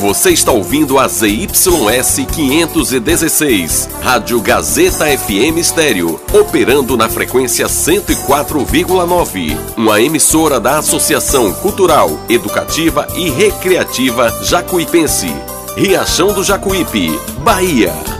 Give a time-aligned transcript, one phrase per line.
[0.00, 9.58] Você está ouvindo a ZYS 516, Rádio Gazeta FM Estéreo, operando na frequência 104,9.
[9.76, 15.28] Uma emissora da Associação Cultural, Educativa e Recreativa Jacuipense.
[15.76, 17.10] Riachão do Jacuípe,
[17.44, 18.19] Bahia.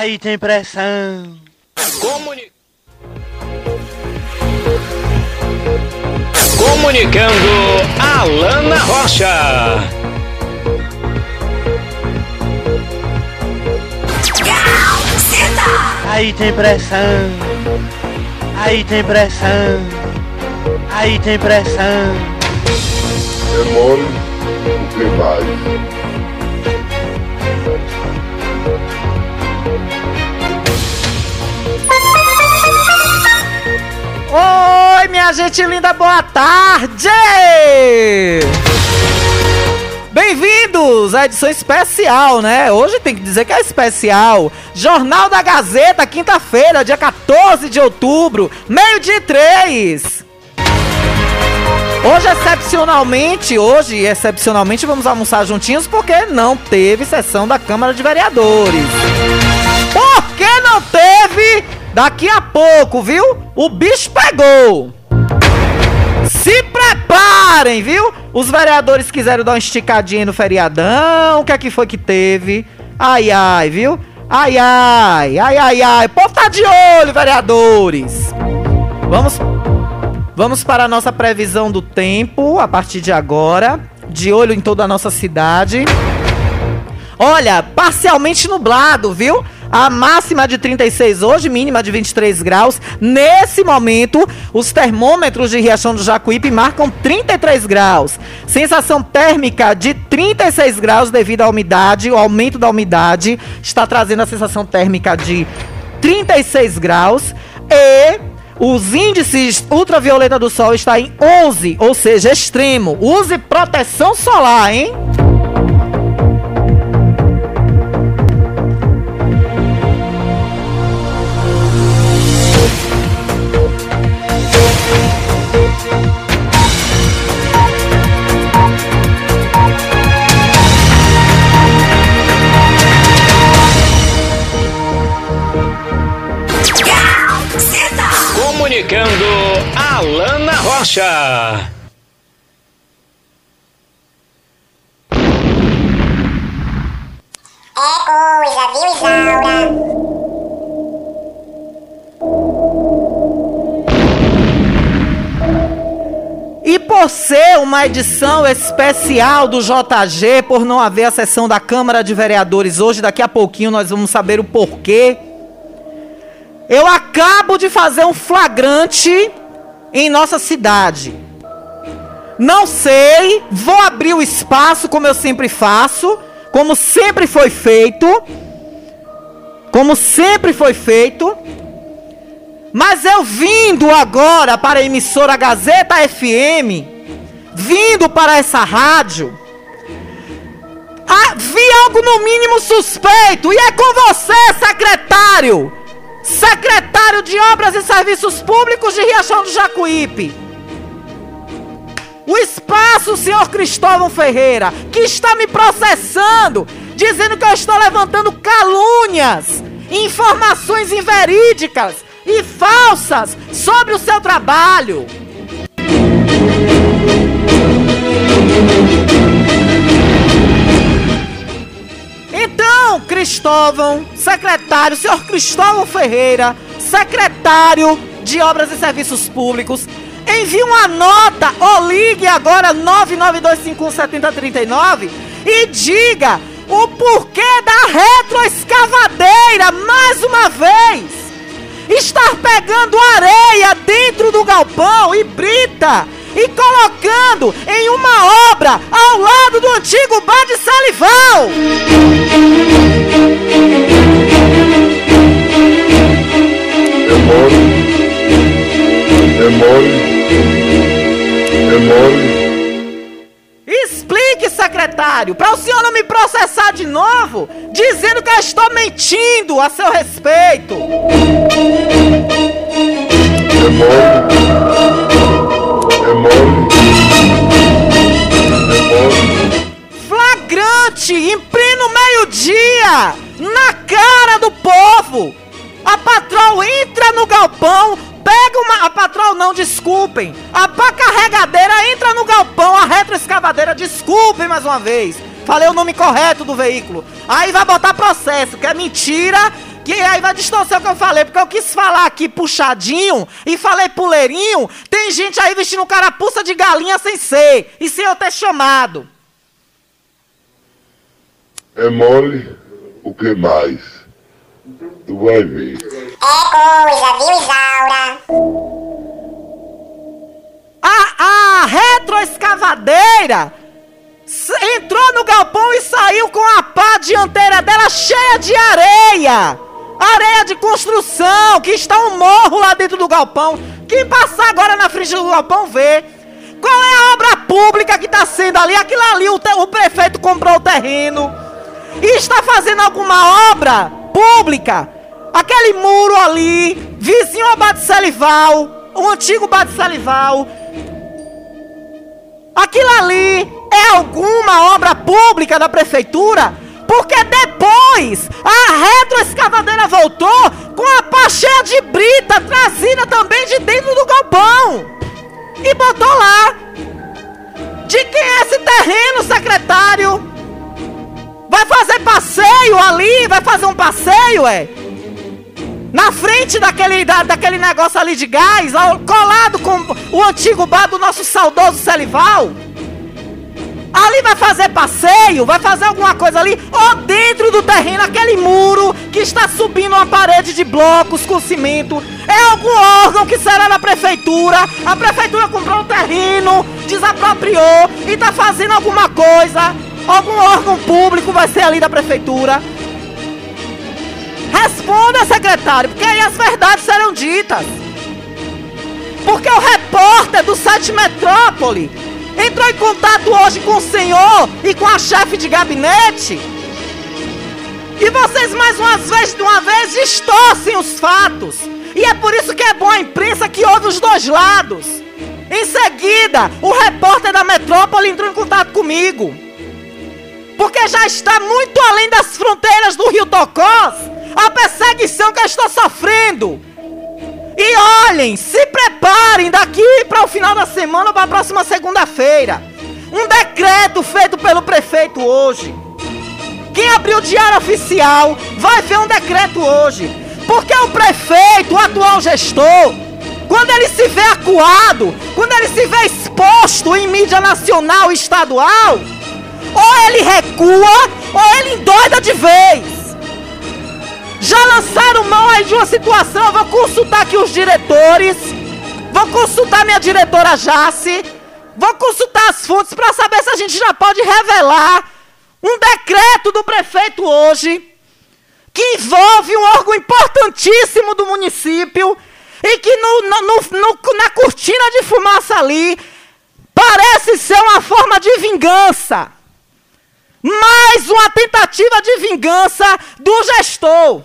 [0.00, 1.36] Aí tem pressão.
[2.00, 2.52] Comuni...
[6.56, 7.34] Comunicando
[7.98, 9.26] Alana Rocha.
[16.08, 16.98] Aí tem pressão.
[18.56, 19.80] Aí tem pressão.
[20.92, 22.14] Aí tem pressão.
[23.50, 25.97] Demore o que vai.
[34.30, 37.08] Oi, minha gente linda, boa tarde!
[40.12, 42.70] Bem-vindos à edição especial, né?
[42.70, 44.52] Hoje tem que dizer que é especial.
[44.74, 50.22] Jornal da Gazeta, quinta-feira, dia 14 de outubro, meio-dia três.
[52.04, 58.84] Hoje, excepcionalmente, hoje, excepcionalmente, vamos almoçar juntinhos porque não teve sessão da Câmara de Vereadores.
[59.90, 61.64] Por que não teve?
[61.98, 63.24] Daqui a pouco, viu?
[63.56, 64.94] O bicho pegou.
[66.30, 68.14] Se preparem, viu?
[68.32, 71.40] Os vereadores quiseram dar uma esticadinha no feriadão.
[71.40, 72.64] O que é que foi que teve?
[72.96, 73.98] Ai, ai, viu?
[74.30, 76.06] Ai, ai, ai, ai, ai.
[76.06, 78.32] O povo tá de olho, vereadores.
[79.10, 79.40] Vamos,
[80.36, 83.80] vamos para a nossa previsão do tempo a partir de agora.
[84.08, 85.84] De olho em toda a nossa cidade.
[87.18, 89.44] Olha, parcialmente nublado, viu?
[89.70, 92.80] A máxima de 36 hoje, mínima de 23 graus.
[93.00, 98.18] Nesse momento, os termômetros de Riachão do Jacuípe marcam 33 graus.
[98.46, 102.10] Sensação térmica de 36 graus devido à umidade.
[102.10, 105.46] O aumento da umidade está trazendo a sensação térmica de
[106.00, 107.34] 36 graus.
[107.70, 108.20] E
[108.58, 111.12] os índices ultravioleta do sol está em
[111.46, 112.96] 11, ou seja, extremo.
[113.00, 114.92] Use proteção solar, hein?
[140.78, 141.02] Rocha.
[147.76, 149.58] É coisa, viu, Isaura?
[156.64, 162.04] E por ser uma edição especial do JG, por não haver a sessão da Câmara
[162.04, 165.16] de Vereadores hoje, daqui a pouquinho nós vamos saber o porquê.
[166.68, 169.32] Eu acabo de fazer um flagrante
[169.92, 171.14] em nossa cidade.
[172.38, 176.18] Não sei, vou abrir o espaço como eu sempre faço,
[176.52, 178.06] como sempre foi feito.
[179.72, 181.36] Como sempre foi feito.
[182.72, 186.86] Mas eu vindo agora para a emissora Gazeta FM,
[187.54, 189.36] vindo para essa rádio,
[191.38, 193.52] vi algo no mínimo suspeito.
[193.52, 195.72] E é com você, secretário!
[196.28, 200.34] Secretário de Obras e Serviços Públicos de Riachão do Jacuípe.
[202.26, 209.64] O espaço, senhor Cristóvão Ferreira, que está me processando, dizendo que eu estou levantando calúnias,
[209.90, 211.96] informações inverídicas
[212.26, 215.06] e falsas sobre o seu trabalho.
[222.88, 229.86] Então, Cristóvão, secretário, senhor Cristóvão Ferreira, secretário de Obras e Serviços Públicos,
[230.26, 235.10] envie uma nota ou ligue agora 992517039
[235.44, 241.10] e diga o porquê da retroescavadeira, mais uma vez,
[241.90, 249.60] estar pegando areia dentro do galpão e brita e colocando em uma obra ao lado
[249.60, 251.50] do antigo bar de Salival.
[257.08, 257.88] É mole.
[259.40, 260.08] É mole.
[261.50, 262.38] É mole.
[263.66, 269.60] Explique, secretário, para o senhor não me processar de novo, dizendo que eu estou mentindo
[269.60, 270.74] a seu respeito.
[273.66, 274.37] É mole.
[281.08, 285.34] Flagrante, em pleno meio-dia, na cara do povo.
[285.84, 288.86] A patrol entra no galpão, pega uma.
[288.86, 290.34] A patrol não, desculpem.
[290.52, 295.16] A pá carregadeira entra no galpão, a retroescavadeira, desculpem mais uma vez.
[295.46, 297.02] Falei o nome correto do veículo.
[297.26, 299.38] Aí vai botar processo, que é mentira.
[299.84, 303.56] Que aí vai distorcer o que eu falei, porque eu quis falar aqui puxadinho e
[303.56, 304.68] falei puleirinho.
[304.90, 309.08] Tem gente aí vestindo carapuça de galinha sem ser e sem eu ter chamado.
[311.76, 312.58] É mole.
[313.04, 313.80] O que mais?
[315.06, 315.76] Tu vai ver.
[315.76, 316.08] É
[316.50, 318.18] coisa, viu, Isaura?
[320.82, 323.52] A, a retroescavadeira
[324.76, 329.58] entrou no galpão e saiu com a pá dianteira dela cheia de areia.
[329.98, 333.58] Areia de construção, que está um morro lá dentro do galpão.
[333.88, 336.04] Quem passar agora na frente do galpão vê.
[336.60, 338.74] Qual é a obra pública que está sendo ali?
[338.74, 341.47] Aquilo ali, o, o prefeito comprou o terreno
[342.02, 344.88] e está fazendo alguma obra pública.
[345.32, 350.46] Aquele muro ali, vizinho ao Bate Salival, o antigo Bate Salival.
[352.54, 356.52] Aquilo ali é alguma obra pública da prefeitura?
[356.86, 363.94] Porque depois a retroescavadeira voltou com a pá cheia de brita trazida também de dentro
[363.94, 364.98] do galpão.
[365.62, 366.54] E botou lá.
[367.86, 370.37] De quem é esse terreno, secretário?
[371.48, 373.26] Vai fazer passeio ali?
[373.28, 374.68] Vai fazer um passeio, é?
[375.92, 379.78] Na frente daquele, da- daquele negócio ali de gás, ao- colado com
[380.16, 382.50] o antigo bar do nosso saudoso Celival?
[383.90, 385.46] Ali vai fazer passeio?
[385.46, 386.60] Vai fazer alguma coisa ali?
[386.70, 392.00] Ou dentro do terreno, aquele muro que está subindo uma parede de blocos com cimento?
[392.28, 394.58] É algum órgão que será da prefeitura?
[394.84, 399.74] A prefeitura comprou o terreno, desapropriou e está fazendo alguma coisa?
[400.08, 402.62] Algum órgão público vai ser ali da prefeitura?
[404.50, 407.66] Responda, secretário, porque aí as verdades serão ditas.
[409.22, 411.90] Porque o repórter do site Metrópole
[412.42, 416.40] entrou em contato hoje com o senhor e com a chefe de gabinete.
[418.00, 421.56] E vocês mais uma vez, de uma vez distorcem os fatos.
[421.94, 424.86] E é por isso que é bom a imprensa que ouve os dois lados.
[425.50, 429.47] Em seguida, o repórter da Metrópole entrou em contato comigo.
[430.58, 433.94] Porque já está muito além das fronteiras do Rio Tocós
[434.34, 436.60] a perseguição que eu estou sofrendo.
[437.56, 437.76] E
[438.10, 442.62] olhem, se preparem daqui para o final da semana para a próxima segunda-feira.
[443.12, 445.74] Um decreto feito pelo prefeito hoje.
[446.74, 450.08] Quem abriu o diário oficial vai ver um decreto hoje.
[450.46, 452.94] Porque o prefeito, o atual gestor,
[453.48, 458.98] quando ele se vê acuado, quando ele se vê exposto em mídia nacional e estadual,
[459.78, 462.98] ou ele recua ou ele endoida de vez.
[464.40, 468.36] Já lançaram mão aí de uma situação, eu vou consultar aqui os diretores,
[469.12, 471.24] vou consultar minha diretora Jace,
[471.76, 475.10] vou consultar as fontes para saber se a gente já pode revelar
[475.62, 477.84] um decreto do prefeito hoje
[478.72, 482.16] que envolve um órgão importantíssimo do município
[482.62, 485.98] e que no, no- no- na cortina de fumaça ali
[486.72, 489.32] parece ser uma forma de vingança.
[490.42, 492.84] Mais uma tentativa de vingança
[493.18, 494.22] do gestor.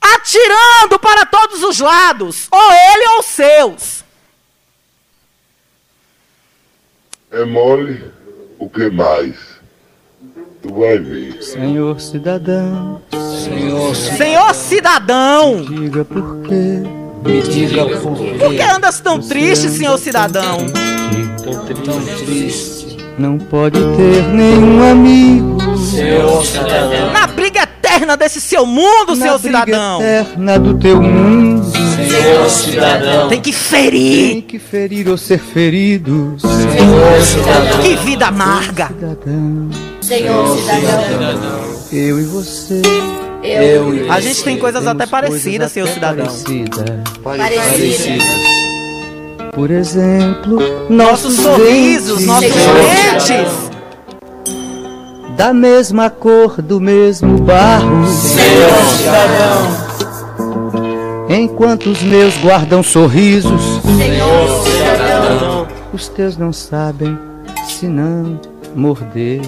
[0.00, 4.04] Atirando para todos os lados, ou ele ou os seus.
[7.30, 8.12] É mole.
[8.58, 9.36] O que mais?
[10.62, 11.42] Tu vai ver.
[11.42, 16.82] Senhor cidadão, Senhor, Senhor cidadão, diga por quê.
[17.24, 20.58] Me diga por por que andas tão triste, senhor cidadão?
[21.84, 22.91] tão triste.
[23.18, 25.76] Não pode ter nenhum amigo.
[25.78, 27.12] Senhor cidadão.
[27.12, 30.00] Na briga eterna desse seu mundo, Na senhor briga cidadão.
[30.02, 31.62] eterna do teu mundo.
[31.72, 33.28] Senhor cidadão.
[33.28, 34.28] Tem que ferir.
[34.32, 36.36] Tem que ferir ou ser ferido.
[37.82, 38.88] Que vida amarga.
[38.88, 39.70] Cidadão.
[40.00, 41.60] Senhor cidadão,
[41.92, 42.82] Eu e você.
[43.42, 46.26] eu e A gente tem coisas até parecidas, senhor cidadão.
[47.22, 48.61] parecidas.
[49.52, 52.74] Por exemplo, Nossos sorrisos, nossos Senhor.
[52.74, 53.70] dentes.
[55.36, 58.06] da mesma cor do mesmo barro.
[58.06, 59.92] Senhor cidadão,
[61.28, 67.18] Enquanto os meus guardam sorrisos, Senhor cidadão, os teus não sabem
[67.68, 68.40] se não
[68.74, 69.40] morder.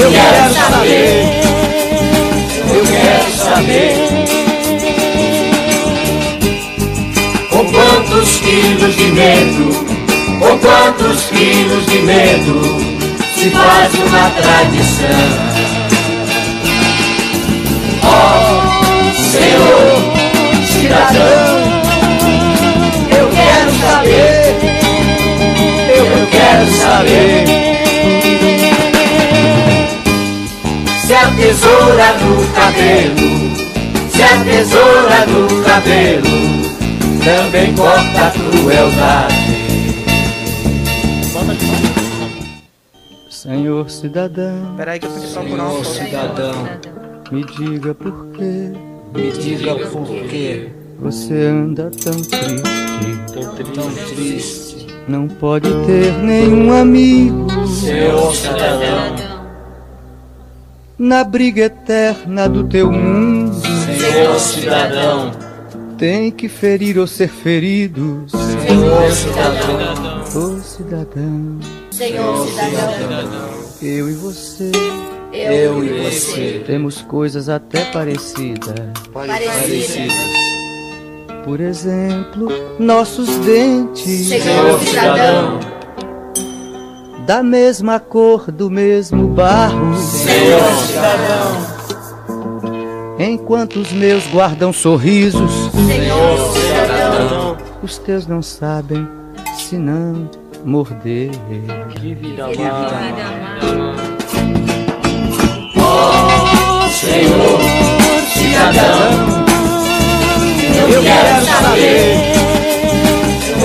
[0.00, 1.40] Eu quero saber,
[2.74, 4.10] eu quero saber
[7.50, 9.86] Com quantos quilos de medo,
[10.38, 13.00] com quantos quilos de medo
[13.34, 15.50] se faz uma tradição.
[18.02, 20.00] Ó Senhor,
[20.66, 21.60] cidadão,
[23.18, 24.56] eu quero saber,
[25.96, 27.39] eu quero saber.
[31.50, 33.28] Tesoura no cabelo,
[34.08, 36.30] se a tesoura no cabelo
[37.24, 39.34] também corta a crueldade.
[43.28, 46.68] Senhor cidadão, Peraí que eu tenho que procurar um cidadão,
[47.32, 48.70] me diga por quê.
[49.12, 50.68] Me diga por quê,
[51.00, 53.74] você anda tão triste.
[53.74, 57.48] tão triste, Não pode ter nenhum amigo.
[57.66, 59.29] Senhor cidadão,
[61.00, 63.58] na briga eterna do teu mundo.
[63.98, 65.32] Senhor cidadão,
[65.96, 68.26] Tem que ferir ou ser ferido.
[68.28, 71.58] Senhor cidadão, Ô cidadão,
[71.90, 74.70] Senhor cidadão, eu e você
[75.32, 78.74] eu e você, temos coisas até parecidas.
[79.12, 80.12] parecidas.
[81.44, 85.60] Por exemplo, nossos dentes Senhor cidadão,
[87.26, 89.96] da mesma cor do mesmo barro.
[89.96, 91.80] Senhor cidadão,
[93.18, 95.50] Enquanto os meus guardam sorrisos,
[95.86, 99.06] Senhor cidadão, os teus não sabem
[99.58, 100.30] se não
[100.64, 101.30] morder.
[106.90, 107.60] Senhor
[108.32, 109.44] cidadão,
[110.92, 112.32] eu quero saber,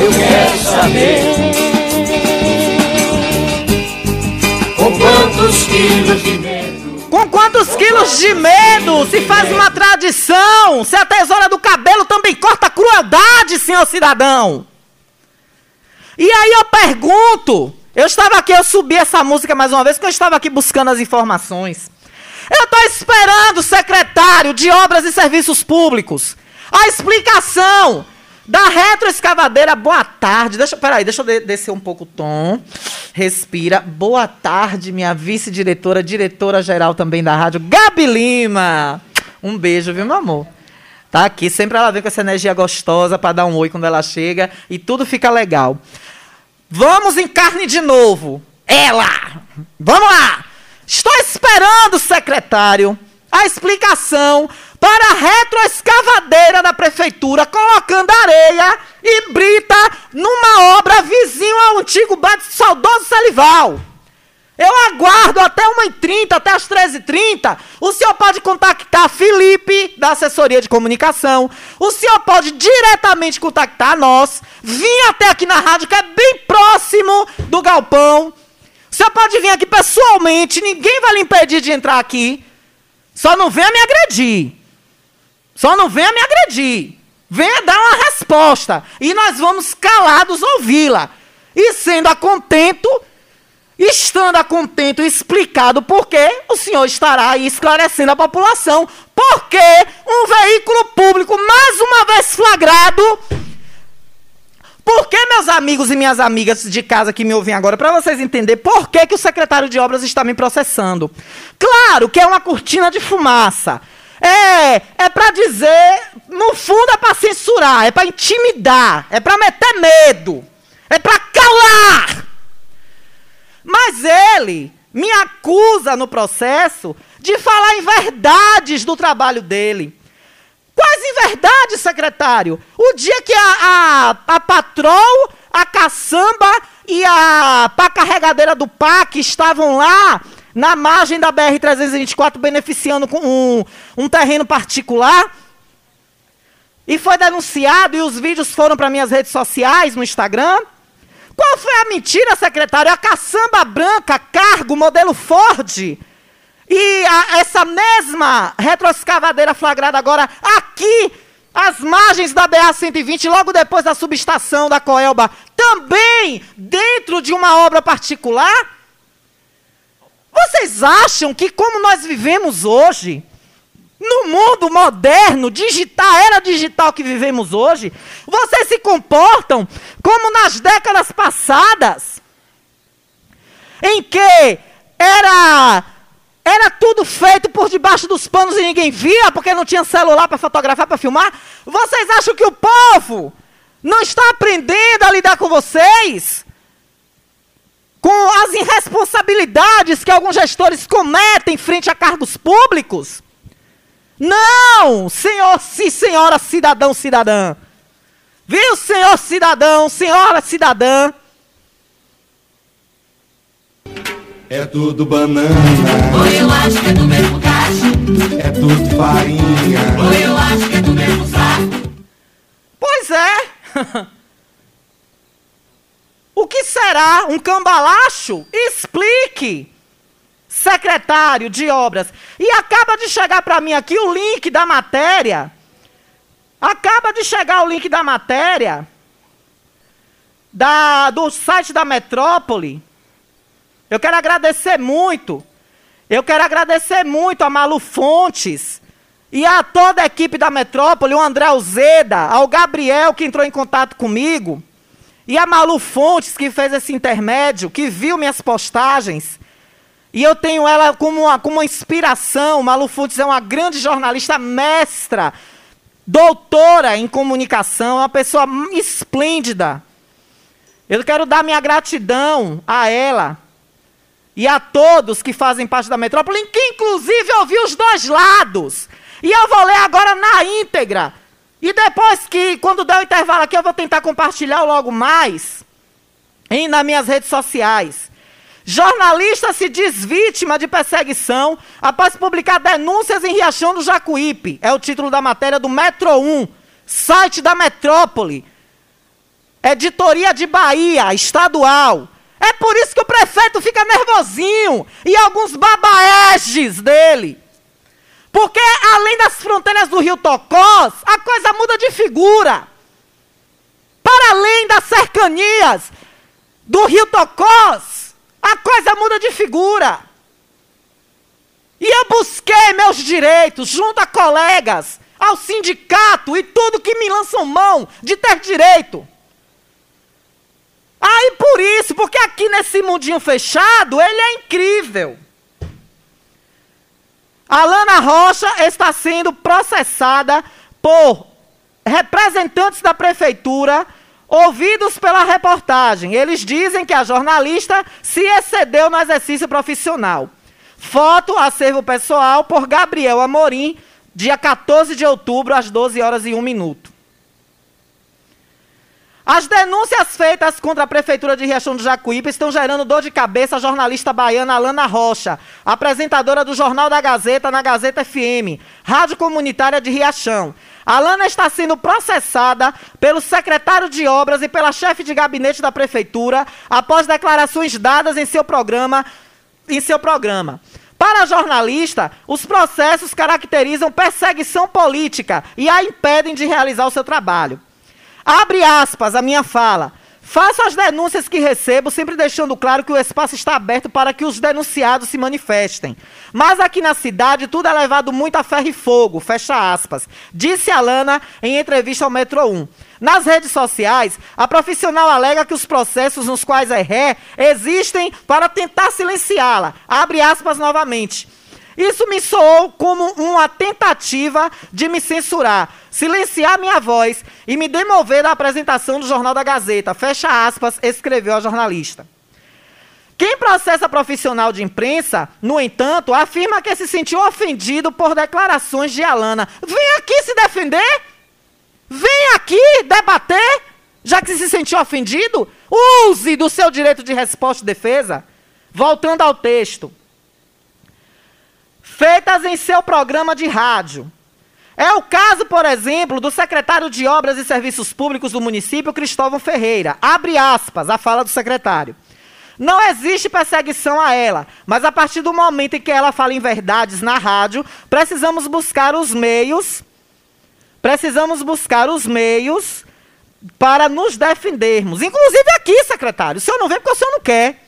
[0.01, 1.64] eu quero saber.
[5.45, 10.83] Quantos quilos de medo, Com quantos quilos de medo se faz uma tradição?
[10.83, 14.65] Se a tesoura do cabelo também corta a crueldade, senhor cidadão.
[16.17, 20.07] E aí eu pergunto, eu estava aqui, eu subi essa música mais uma vez, porque
[20.07, 21.91] eu estava aqui buscando as informações.
[22.49, 26.35] Eu estou esperando, secretário de Obras e Serviços Públicos,
[26.71, 28.03] a explicação
[28.47, 29.75] da retroescavadeira.
[29.75, 30.57] Boa tarde.
[30.57, 32.59] Deixa, peraí, deixa eu de- descer um pouco o tom.
[33.13, 33.79] Respira.
[33.81, 39.01] Boa tarde, minha vice-diretora, diretora-geral também da rádio, Gabi Lima.
[39.41, 40.47] Um beijo, viu, meu amor?
[41.11, 44.01] Tá aqui, sempre ela vem com essa energia gostosa para dar um oi quando ela
[44.03, 45.77] chega e tudo fica legal.
[46.69, 48.41] Vamos em carne de novo.
[48.67, 49.07] Ela!
[49.79, 50.43] Vamos lá!
[50.85, 52.97] Estou esperando, secretário,
[53.35, 54.49] a explicação
[54.79, 59.75] para a retroescavadeira da prefeitura colocando areia e brita
[60.13, 63.79] numa obra vizinho ao antigo bar de saudoso Salival.
[64.57, 67.57] Eu aguardo até 1h30, até as 13h30.
[67.81, 71.51] O senhor pode contactar Felipe, da assessoria de comunicação.
[71.77, 74.41] O senhor pode diretamente contactar nós.
[74.63, 78.33] Vir até aqui na rádio, que é bem próximo do galpão.
[78.89, 82.45] O senhor pode vir aqui pessoalmente, ninguém vai lhe impedir de entrar aqui.
[83.15, 84.51] Só não venha me agredir.
[85.55, 86.95] Só não venha me agredir.
[87.29, 88.83] Venha dar uma resposta.
[88.99, 91.09] E nós vamos calados ouvi-la.
[91.55, 92.89] E sendo a contento,
[93.79, 98.87] estando a contento explicado por quê, o senhor estará aí esclarecendo a população.
[99.15, 103.19] Porque um veículo público, mais uma vez flagrado.
[104.85, 108.19] Por que, meus amigos e minhas amigas de casa que me ouvem agora, para vocês
[108.19, 111.09] entenderem por que, que o secretário de obras está me processando?
[111.57, 113.81] Claro que é uma cortina de fumaça.
[114.21, 119.73] É, é para dizer, no fundo é para censurar, é para intimidar, é para meter
[119.79, 120.45] medo,
[120.87, 122.27] é para calar.
[123.63, 129.99] Mas ele me acusa no processo de falar em verdades do trabalho dele.
[130.75, 132.61] Quais inverdades, secretário?
[132.77, 133.55] O dia que a,
[134.27, 136.51] a, a Patrol, a Caçamba
[136.87, 140.21] e a pá carregadeira do PAC estavam lá
[140.53, 143.63] na margem da BR-324 beneficiando com um,
[143.97, 145.31] um terreno particular,
[146.87, 150.61] e foi denunciado e os vídeos foram para minhas redes sociais no Instagram.
[151.35, 152.91] Qual foi a mentira, secretário?
[152.91, 155.97] A caçamba branca, cargo, modelo Ford.
[156.69, 161.11] E a, essa mesma retroescavadeira flagrada agora aqui,
[161.53, 167.81] às margens da BA-120, logo depois da subestação da Coelba, também dentro de uma obra
[167.81, 168.75] particular?
[170.31, 173.23] Vocês acham que como nós vivemos hoje,
[173.99, 177.93] no mundo moderno, digital, era digital que vivemos hoje,
[178.25, 179.67] vocês se comportam
[180.03, 182.21] como nas décadas passadas,
[183.81, 184.59] em que
[184.99, 185.83] era
[186.45, 190.37] era tudo feito por debaixo dos panos e ninguém via, porque não tinha celular para
[190.37, 191.33] fotografar, para filmar.
[191.65, 193.33] Vocês acham que o povo
[193.81, 196.45] não está aprendendo a lidar com vocês?
[197.99, 203.23] Com as irresponsabilidades que alguns gestores cometem frente a cargos públicos?
[204.19, 207.55] Não, senhor, sim, senhora cidadão, cidadã.
[208.45, 211.11] Viu, senhor cidadão, senhora cidadã?
[214.49, 215.49] É tudo banana.
[216.13, 217.85] Ou eu acho que é do mesmo cacho.
[218.39, 219.79] É tudo farinha.
[219.97, 221.93] Ou eu acho que é do mesmo saco.
[222.79, 224.05] Pois é.
[226.35, 228.45] o que será um cambalacho?
[228.53, 229.71] Explique
[230.47, 232.13] secretário de obras.
[232.39, 235.51] E acaba de chegar para mim aqui o link da matéria.
[236.61, 238.87] Acaba de chegar o link da matéria
[240.53, 242.81] da, do site da Metrópole.
[243.89, 245.43] Eu quero agradecer muito.
[246.09, 248.81] Eu quero agradecer muito a Malu Fontes
[249.31, 253.51] e a toda a equipe da Metrópole, o André Alzeda, ao Gabriel que entrou em
[253.51, 254.61] contato comigo,
[255.27, 259.39] e a Malu Fontes que fez esse intermédio, que viu minhas postagens.
[260.13, 262.63] E eu tenho ela como uma, como uma inspiração.
[262.63, 265.33] Malu Fontes é uma grande jornalista mestra,
[266.05, 269.83] doutora em comunicação, uma pessoa esplêndida.
[270.87, 273.44] Eu quero dar minha gratidão a ela
[274.35, 278.89] e a todos que fazem parte da metrópole, que inclusive ouvi os dois lados.
[279.23, 281.13] E eu vou ler agora na íntegra.
[281.61, 285.63] E depois que, quando der o intervalo aqui, eu vou tentar compartilhar logo mais
[286.49, 288.11] em, nas minhas redes sociais.
[288.65, 294.59] Jornalista se diz vítima de perseguição após publicar denúncias em Riachão do Jacuípe.
[294.61, 296.47] É o título da matéria do Metro 1,
[296.85, 298.43] site da Metrópole.
[299.63, 302.09] Editoria de Bahia, estadual.
[302.39, 307.41] É por isso que o prefeito fica nervosinho e alguns babaeges dele.
[308.31, 308.59] Porque
[308.93, 312.67] além das fronteiras do rio Tocós, a coisa muda de figura.
[314.03, 315.91] Para além das cercanias
[316.63, 320.01] do rio Tocós, a coisa muda de figura.
[321.79, 327.45] E eu busquei meus direitos junto a colegas, ao sindicato e tudo que me lançam
[327.45, 329.07] mão de ter direito.
[331.07, 335.17] Aí por isso, porque aqui nesse mundinho fechado, ele é incrível.
[337.47, 340.43] Alana Rocha está sendo processada
[340.81, 341.27] por
[341.85, 343.85] representantes da prefeitura
[344.27, 350.29] Ouvidos pela reportagem, eles dizem que a jornalista se excedeu no exercício profissional.
[350.77, 353.77] Foto, acervo pessoal, por Gabriel Amorim,
[354.15, 356.91] dia 14 de outubro, às 12 horas e 1 minuto.
[359.25, 363.55] As denúncias feitas contra a Prefeitura de Riachão do Jacuípe estão gerando dor de cabeça
[363.55, 369.81] à jornalista baiana Alana Rocha, apresentadora do Jornal da Gazeta na Gazeta FM, rádio comunitária
[369.81, 370.53] de Riachão.
[370.85, 376.45] Alana está sendo processada pelo secretário de obras e pela chefe de gabinete da prefeitura
[376.69, 379.03] após declarações dadas em seu programa.
[379.67, 380.61] Em seu programa.
[380.99, 387.03] Para a jornalista, os processos caracterizam perseguição política e a impedem de realizar o seu
[387.03, 387.59] trabalho.
[388.25, 389.93] Abre aspas a minha fala.
[390.27, 394.25] Faço as denúncias que recebo, sempre deixando claro que o espaço está aberto para que
[394.25, 395.95] os denunciados se manifestem.
[396.33, 400.09] Mas aqui na cidade tudo é levado muito a ferro e fogo, fecha aspas.
[400.33, 402.67] Disse Alana em entrevista ao Metro 1.
[402.99, 408.49] Nas redes sociais, a profissional alega que os processos nos quais é ré existem para
[408.49, 409.75] tentar silenciá-la.
[409.87, 411.27] Abre aspas novamente.
[411.77, 418.23] Isso me soou como uma tentativa de me censurar, silenciar minha voz e me demover
[418.23, 419.93] da apresentação do Jornal da Gazeta.
[419.93, 422.07] Fecha aspas, escreveu a jornalista.
[423.17, 429.03] Quem processa profissional de imprensa, no entanto, afirma que se sentiu ofendido por declarações de
[429.03, 429.47] Alana.
[429.65, 431.01] Vem aqui se defender?
[431.89, 433.61] Vem aqui debater?
[434.03, 435.49] Já que se sentiu ofendido,
[436.09, 438.23] use do seu direito de resposta e defesa.
[438.71, 439.91] Voltando ao texto
[441.85, 444.11] feitas em seu programa de rádio.
[444.75, 449.39] É o caso, por exemplo, do secretário de Obras e Serviços Públicos do município, Cristóvão
[449.39, 449.97] Ferreira.
[450.01, 451.95] Abre aspas, a fala do secretário.
[452.57, 456.39] Não existe perseguição a ela, mas a partir do momento em que ela fala em
[456.39, 459.83] verdades na rádio, precisamos buscar os meios,
[460.81, 462.83] precisamos buscar os meios
[463.59, 465.01] para nos defendermos.
[465.01, 466.39] Inclusive aqui, secretário.
[466.39, 467.64] O senhor não vem porque o senhor não quer.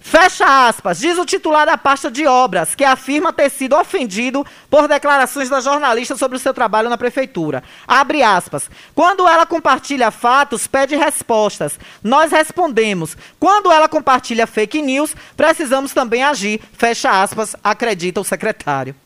[0.00, 4.88] Fecha aspas, diz o titular da pasta de obras, que afirma ter sido ofendido por
[4.88, 7.62] declarações da jornalista sobre o seu trabalho na prefeitura.
[7.86, 8.70] Abre aspas.
[8.94, 11.78] Quando ela compartilha fatos, pede respostas.
[12.02, 13.16] Nós respondemos.
[13.38, 16.60] Quando ela compartilha fake news, precisamos também agir.
[16.72, 18.96] Fecha aspas, acredita o secretário.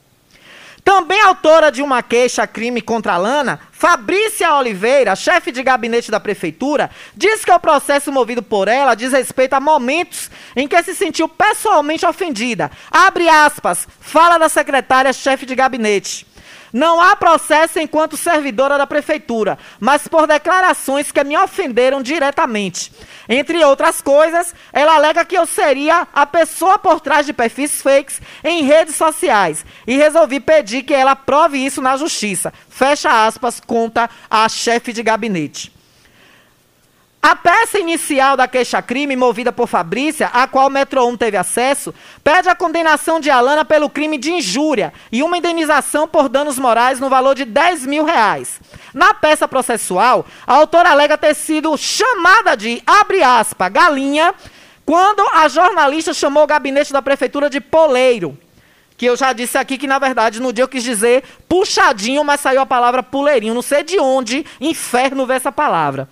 [0.85, 6.91] Também autora de uma queixa-crime contra a Lana, Fabrícia Oliveira, chefe de gabinete da prefeitura,
[7.17, 11.27] diz que o processo movido por ela diz respeito a momentos em que se sentiu
[11.27, 12.71] pessoalmente ofendida.
[12.91, 16.27] Abre aspas, fala da secretária-chefe de gabinete.
[16.75, 22.91] Não há processo enquanto servidora da prefeitura, mas por declarações que me ofenderam diretamente.
[23.29, 28.21] Entre outras coisas, ela alega que eu seria a pessoa por trás de perfis fakes
[28.43, 32.53] em redes sociais e resolvi pedir que ela prove isso na justiça.
[32.69, 35.74] Fecha aspas, conta a chefe de gabinete.
[37.27, 41.95] A peça inicial da queixa-crime, movida por Fabrícia, a qual o Metro 1 teve acesso,
[42.23, 47.01] pede a condenação de Alana pelo crime de injúria e uma indenização por danos morais
[47.01, 48.61] no valor de 10 mil reais.
[48.93, 54.35] Na peça processual, a autora alega ter sido chamada de, abre aspas, galinha,
[54.85, 58.37] quando a jornalista chamou o gabinete da prefeitura de poleiro.
[58.99, 62.41] Que eu já disse aqui que, na verdade, no dia eu quis dizer puxadinho, mas
[62.41, 63.55] saiu a palavra puleirinho.
[63.55, 66.07] Não sei de onde inferno vê essa palavra.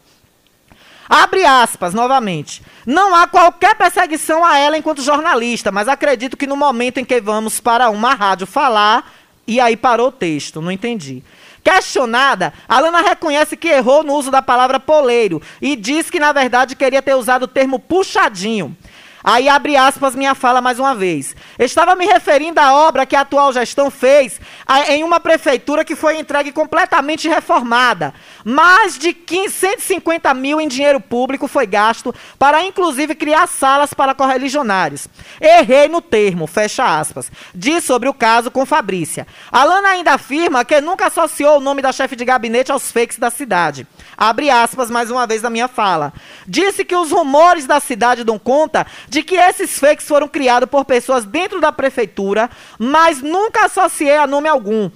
[1.15, 2.63] Abre aspas, novamente.
[2.87, 7.21] Não há qualquer perseguição a ela enquanto jornalista, mas acredito que no momento em que
[7.21, 9.13] vamos para uma rádio falar,
[9.47, 11.23] e aí parou o texto, não entendi.
[11.63, 16.75] Questionada, Alana reconhece que errou no uso da palavra poleiro e diz que, na verdade,
[16.75, 18.75] queria ter usado o termo puxadinho.
[19.25, 21.35] Aí abre aspas minha fala mais uma vez.
[21.59, 24.41] Estava me referindo à obra que a atual gestão fez
[24.89, 28.13] em uma prefeitura que foi entregue completamente reformada.
[28.45, 34.15] Mais de 15, 150 mil em dinheiro público foi gasto para, inclusive, criar salas para
[34.15, 35.07] correligionários.
[35.41, 37.31] Errei no termo, fecha aspas.
[37.55, 39.27] Diz sobre o caso com Fabrícia.
[39.51, 43.31] Alana ainda afirma que nunca associou o nome da chefe de gabinete aos fakes da
[43.31, 43.87] cidade.
[44.17, 46.13] Abre aspas mais uma vez na minha fala.
[46.47, 50.87] Disse que os rumores da cidade dão conta de que esses fakes foram criados por
[50.87, 52.49] pessoas dentro da prefeitura,
[52.79, 54.91] mas nunca associei a nome algum.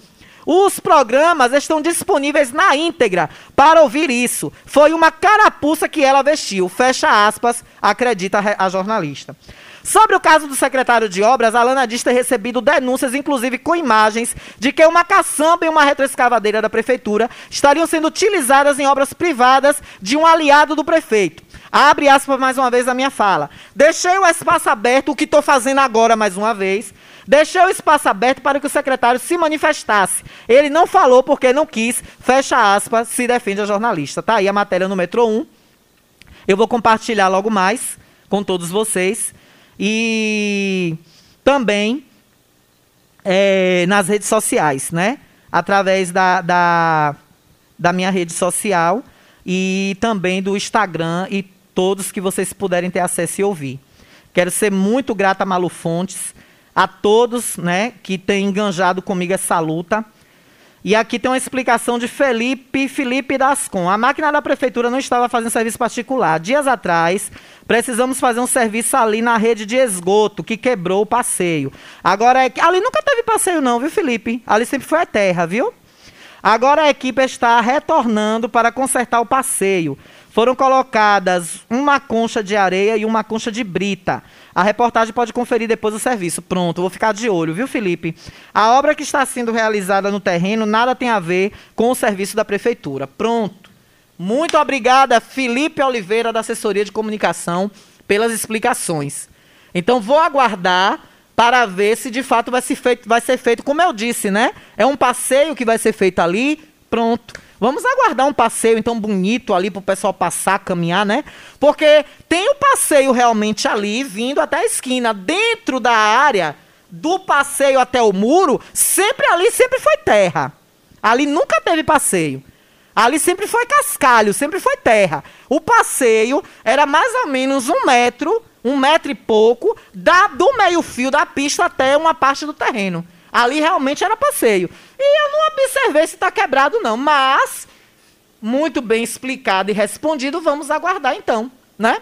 [0.47, 4.51] Os programas estão disponíveis na íntegra para ouvir isso.
[4.65, 6.67] Foi uma carapuça que ela vestiu.
[6.67, 9.37] Fecha aspas, acredita a jornalista.
[9.87, 14.35] Sobre o caso do secretário de obras, Alana diz ter recebido denúncias, inclusive com imagens,
[14.59, 19.83] de que uma caçamba e uma retroescavadeira da prefeitura estariam sendo utilizadas em obras privadas
[20.01, 21.46] de um aliado do prefeito.
[21.71, 23.51] Abre aspas mais uma vez a minha fala.
[23.75, 26.95] Deixei o espaço aberto, o que estou fazendo agora mais uma vez.
[27.27, 30.25] Deixei o espaço aberto para que o secretário se manifestasse.
[30.49, 32.03] Ele não falou porque não quis.
[32.21, 34.23] Fecha aspas, se defende a jornalista.
[34.23, 35.47] Tá aí a matéria no Metro 1.
[36.47, 37.99] Eu vou compartilhar logo mais
[38.29, 39.35] com todos vocês.
[39.79, 40.97] E
[41.43, 42.05] também
[43.25, 45.19] é, nas redes sociais, né?
[45.51, 47.17] Através da, da,
[47.77, 49.03] da minha rede social
[49.45, 53.79] e também do Instagram e todos que vocês puderem ter acesso e ouvir.
[54.33, 56.35] Quero ser muito grata a Malu Fontes,
[56.75, 60.03] a todos né, que têm enganjado comigo essa luta.
[60.83, 63.91] E aqui tem uma explicação de Felipe Felipe Dascon.
[63.91, 66.41] A máquina da prefeitura não estava fazendo serviço particular.
[66.41, 67.31] Dias atrás,
[67.67, 71.71] precisamos fazer um serviço ali na rede de esgoto, que quebrou o passeio.
[72.03, 74.43] Agora, ali nunca teve passeio não, viu, Felipe?
[74.47, 75.75] Ali sempre foi a terra, viu?
[76.43, 79.99] Agora a equipe está retornando para consertar o passeio.
[80.37, 84.23] Foram colocadas uma concha de areia e uma concha de brita.
[84.55, 86.43] A reportagem pode conferir depois o serviço.
[86.43, 88.15] Pronto, vou ficar de olho, viu, Felipe?
[88.53, 92.37] A obra que está sendo realizada no terreno nada tem a ver com o serviço
[92.37, 93.07] da prefeitura.
[93.07, 93.71] Pronto.
[94.19, 97.71] Muito obrigada, Felipe Oliveira, da assessoria de comunicação,
[98.07, 99.31] pelas explicações.
[99.75, 101.01] Então, vou aguardar
[101.35, 104.53] para ver se de fato vai ser feito, vai ser feito como eu disse, né?
[104.77, 106.63] É um passeio que vai ser feito ali.
[106.91, 107.46] Pronto.
[107.59, 111.25] Vamos aguardar um passeio então bonito ali para o pessoal passar, caminhar, né?
[111.59, 116.57] Porque tem o passeio realmente ali, vindo até a esquina, dentro da área
[116.91, 120.53] do passeio até o muro, sempre ali sempre foi terra.
[121.03, 122.43] Ali nunca teve passeio.
[122.95, 125.23] Ali sempre foi cascalho, sempre foi terra.
[125.49, 131.11] O passeio era mais ou menos um metro, um metro e pouco, da, do meio-fio
[131.11, 133.07] da pista até uma parte do terreno.
[133.37, 134.71] Ali realmente era passeio.
[134.99, 136.97] E eu não observei se está quebrado, não.
[136.97, 137.69] Mas,
[138.41, 142.01] muito bem explicado e respondido, vamos aguardar então, né?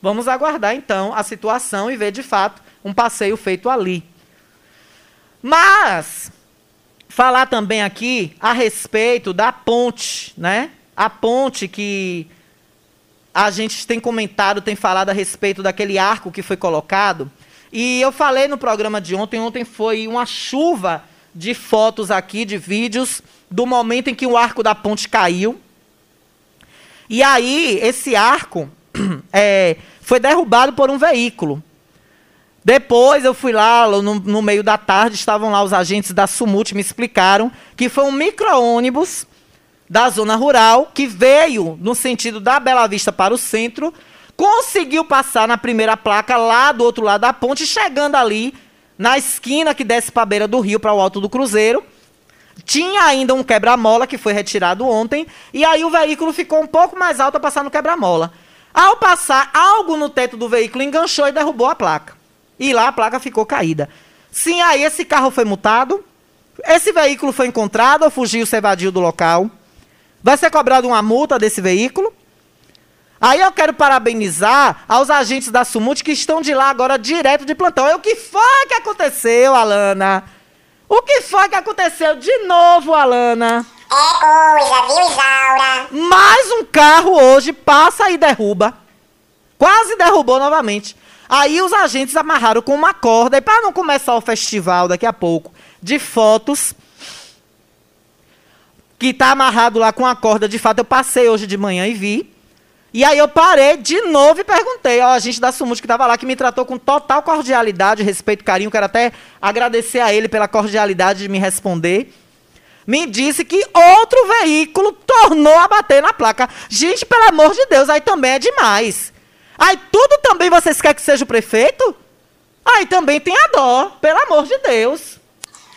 [0.00, 4.02] Vamos aguardar então a situação e ver de fato um passeio feito ali.
[5.42, 6.32] Mas,
[7.10, 10.70] falar também aqui a respeito da ponte, né?
[10.96, 12.26] A ponte que
[13.34, 17.30] a gente tem comentado, tem falado a respeito daquele arco que foi colocado.
[17.72, 21.04] E eu falei no programa de ontem, ontem foi uma chuva
[21.34, 25.60] de fotos aqui, de vídeos, do momento em que o arco da ponte caiu.
[27.08, 28.68] E aí, esse arco
[29.32, 31.62] é, foi derrubado por um veículo.
[32.64, 36.74] Depois eu fui lá, no, no meio da tarde, estavam lá os agentes da Sumut,
[36.74, 39.26] me explicaram que foi um micro-ônibus
[39.88, 43.94] da zona rural que veio no sentido da Bela Vista para o centro,
[44.38, 48.54] conseguiu passar na primeira placa lá do outro lado da ponte, chegando ali
[48.96, 51.82] na esquina que desce para a beira do rio, para o alto do cruzeiro.
[52.64, 56.96] Tinha ainda um quebra-mola que foi retirado ontem, e aí o veículo ficou um pouco
[56.96, 58.32] mais alto a passar no quebra-mola.
[58.72, 62.16] Ao passar, algo no teto do veículo enganchou e derrubou a placa.
[62.60, 63.88] E lá a placa ficou caída.
[64.30, 66.04] Sim, aí esse carro foi multado,
[66.64, 69.50] esse veículo foi encontrado ou fugiu, se evadiu do local.
[70.22, 72.12] Vai ser cobrada uma multa desse veículo.
[73.20, 77.54] Aí eu quero parabenizar aos agentes da Sumut que estão de lá agora direto de
[77.54, 77.88] plantão.
[77.88, 80.24] E o que foi que aconteceu, Alana?
[80.88, 83.66] O que foi que aconteceu de novo, Alana?
[83.90, 86.08] É coisa, viu, Isaura?
[86.10, 88.74] Mais um carro hoje passa e derruba.
[89.58, 90.96] Quase derrubou novamente.
[91.28, 95.12] Aí os agentes amarraram com uma corda e para não começar o festival daqui a
[95.12, 95.52] pouco
[95.82, 96.74] de fotos
[98.98, 101.94] que tá amarrado lá com a corda, de fato eu passei hoje de manhã e
[101.94, 102.34] vi.
[102.92, 106.16] E aí eu parei de novo e perguntei ao agente da Sumut que estava lá,
[106.16, 111.20] que me tratou com total cordialidade, respeito, carinho, quero até agradecer a ele pela cordialidade
[111.20, 112.12] de me responder.
[112.86, 116.48] Me disse que outro veículo tornou a bater na placa.
[116.70, 119.12] Gente, pelo amor de Deus, aí também é demais.
[119.58, 121.94] Aí tudo também vocês querem que seja o prefeito?
[122.64, 125.18] Aí também tem a dó, pelo amor de Deus.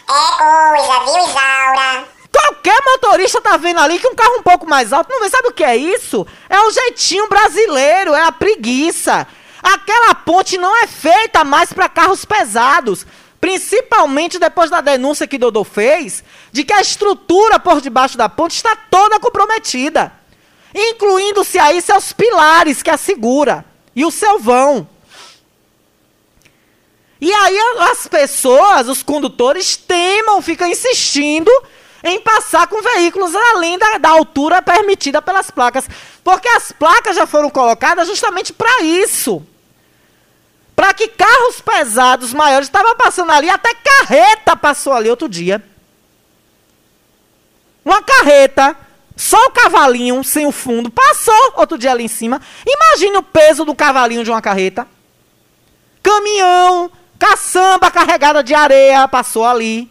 [0.09, 2.20] É coisa, viu, Isaura?
[2.31, 5.49] Qualquer motorista tá vendo ali que um carro um pouco mais alto, não vê, sabe
[5.49, 6.25] o que é isso?
[6.49, 9.27] É o jeitinho brasileiro, é a preguiça.
[9.61, 13.05] Aquela ponte não é feita mais para carros pesados,
[13.39, 18.55] principalmente depois da denúncia que Dodô fez de que a estrutura por debaixo da ponte
[18.55, 20.11] está toda comprometida,
[20.73, 23.65] incluindo-se aí seus pilares que a segura
[23.95, 24.87] e o seu vão.
[27.19, 27.59] E aí
[27.91, 31.51] as pessoas, os condutores temam, ficam insistindo
[32.03, 35.87] em passar com veículos além da, da altura permitida pelas placas.
[36.23, 39.45] Porque as placas já foram colocadas justamente para isso.
[40.75, 45.63] Para que carros pesados maiores estavam passando ali, até carreta passou ali outro dia.
[47.85, 48.75] Uma carreta,
[49.15, 52.41] só o cavalinho sem o fundo, passou outro dia ali em cima.
[52.65, 54.87] Imagine o peso do cavalinho de uma carreta.
[56.01, 59.90] Caminhão, caçamba carregada de areia passou ali.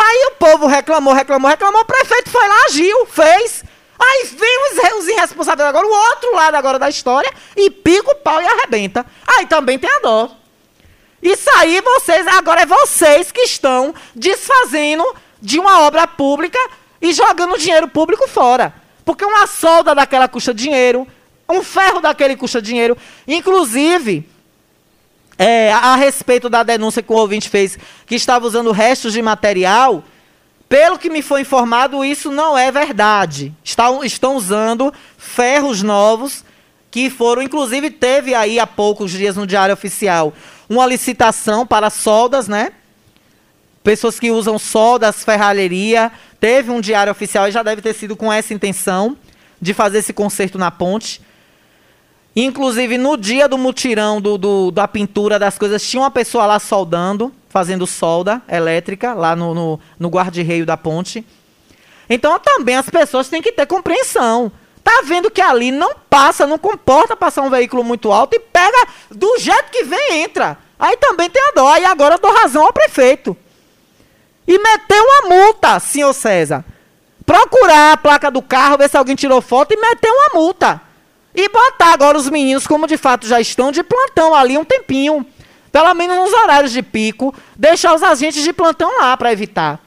[0.00, 1.80] Aí o povo reclamou, reclamou, reclamou.
[1.80, 3.64] O prefeito foi lá, agiu, fez.
[3.98, 8.14] Aí vem os, os irresponsáveis agora, o outro lado agora da história, e pica o
[8.14, 9.04] pau e arrebenta.
[9.26, 10.30] Aí também tem a dó.
[11.20, 15.04] Isso aí vocês, agora é vocês que estão desfazendo
[15.42, 16.58] de uma obra pública
[17.02, 18.72] e jogando dinheiro público fora.
[19.04, 21.08] Porque uma solda daquela custa dinheiro,
[21.48, 22.96] um ferro daquele custa dinheiro.
[23.26, 24.28] Inclusive,
[25.38, 30.02] é, a, respeito da denúncia que o ouvinte fez, que estava usando restos de material,
[30.68, 33.54] pelo que me foi informado, isso não é verdade.
[33.62, 36.44] Estão, estão usando ferros novos,
[36.90, 40.34] que foram, inclusive, teve aí há poucos dias no Diário Oficial
[40.68, 42.72] uma licitação para soldas, né?
[43.82, 46.12] Pessoas que usam soldas, ferralheria.
[46.38, 49.16] Teve um diário oficial e já deve ter sido com essa intenção
[49.60, 51.22] de fazer esse conserto na ponte.
[52.40, 56.60] Inclusive, no dia do mutirão do, do, da pintura das coisas, tinha uma pessoa lá
[56.60, 61.26] soldando, fazendo solda elétrica, lá no, no, no guarda-reio da ponte.
[62.08, 64.52] Então, também as pessoas têm que ter compreensão.
[64.84, 68.86] Tá vendo que ali não passa, não comporta passar um veículo muito alto e pega
[69.10, 70.56] do jeito que vem, entra.
[70.78, 71.76] Aí também tem a dó.
[71.76, 73.36] E agora eu dou razão ao prefeito.
[74.46, 76.64] E meter uma multa, senhor César.
[77.26, 80.86] Procurar a placa do carro, ver se alguém tirou foto e meter uma multa.
[81.34, 85.24] E botar agora os meninos, como de fato já estão, de plantão ali um tempinho.
[85.70, 87.34] Pelo menos nos horários de pico.
[87.56, 89.80] Deixar os agentes de plantão lá para evitar.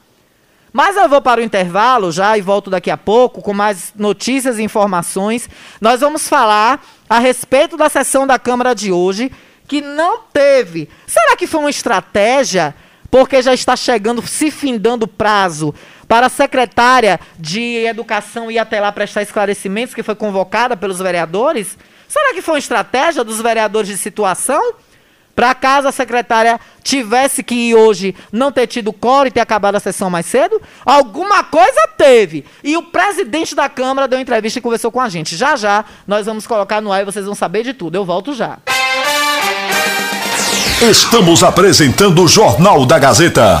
[0.72, 4.58] Mas eu vou para o intervalo já e volto daqui a pouco com mais notícias
[4.58, 5.48] e informações.
[5.80, 9.30] Nós vamos falar a respeito da sessão da Câmara de hoje,
[9.68, 10.88] que não teve.
[11.06, 12.74] Será que foi uma estratégia
[13.10, 15.74] porque já está chegando, se findando o prazo
[16.06, 21.76] para a secretária de Educação ir até lá prestar esclarecimentos, que foi convocada pelos vereadores?
[22.08, 24.74] Será que foi uma estratégia dos vereadores de situação?
[25.34, 29.76] Para caso a secretária tivesse que ir hoje não ter tido coro e ter acabado
[29.76, 30.60] a sessão mais cedo?
[30.84, 32.44] Alguma coisa teve.
[32.62, 35.34] E o presidente da Câmara deu entrevista e conversou com a gente.
[35.34, 37.94] Já já nós vamos colocar no ar e vocês vão saber de tudo.
[37.94, 38.58] Eu volto já.
[40.82, 43.60] Estamos apresentando o Jornal da Gazeta.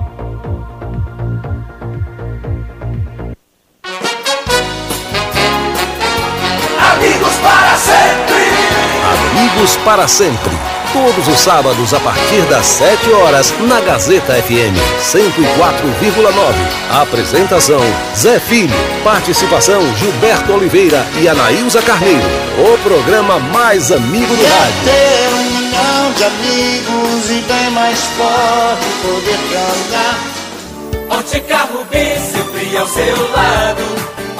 [9.61, 10.49] Amigos para sempre.
[10.91, 16.99] Todos os sábados a partir das 7 horas na Gazeta FM 104,9.
[16.99, 17.79] Apresentação:
[18.17, 18.73] Zé Filho.
[19.03, 22.27] Participação: Gilberto Oliveira e Anaísa Carneiro.
[22.57, 24.83] O programa mais amigo do rádio.
[24.83, 30.17] ter um milhão de amigos e bem mais forte poder cantar.
[31.19, 34.20] Ótica Rubi sempre ao seu lado.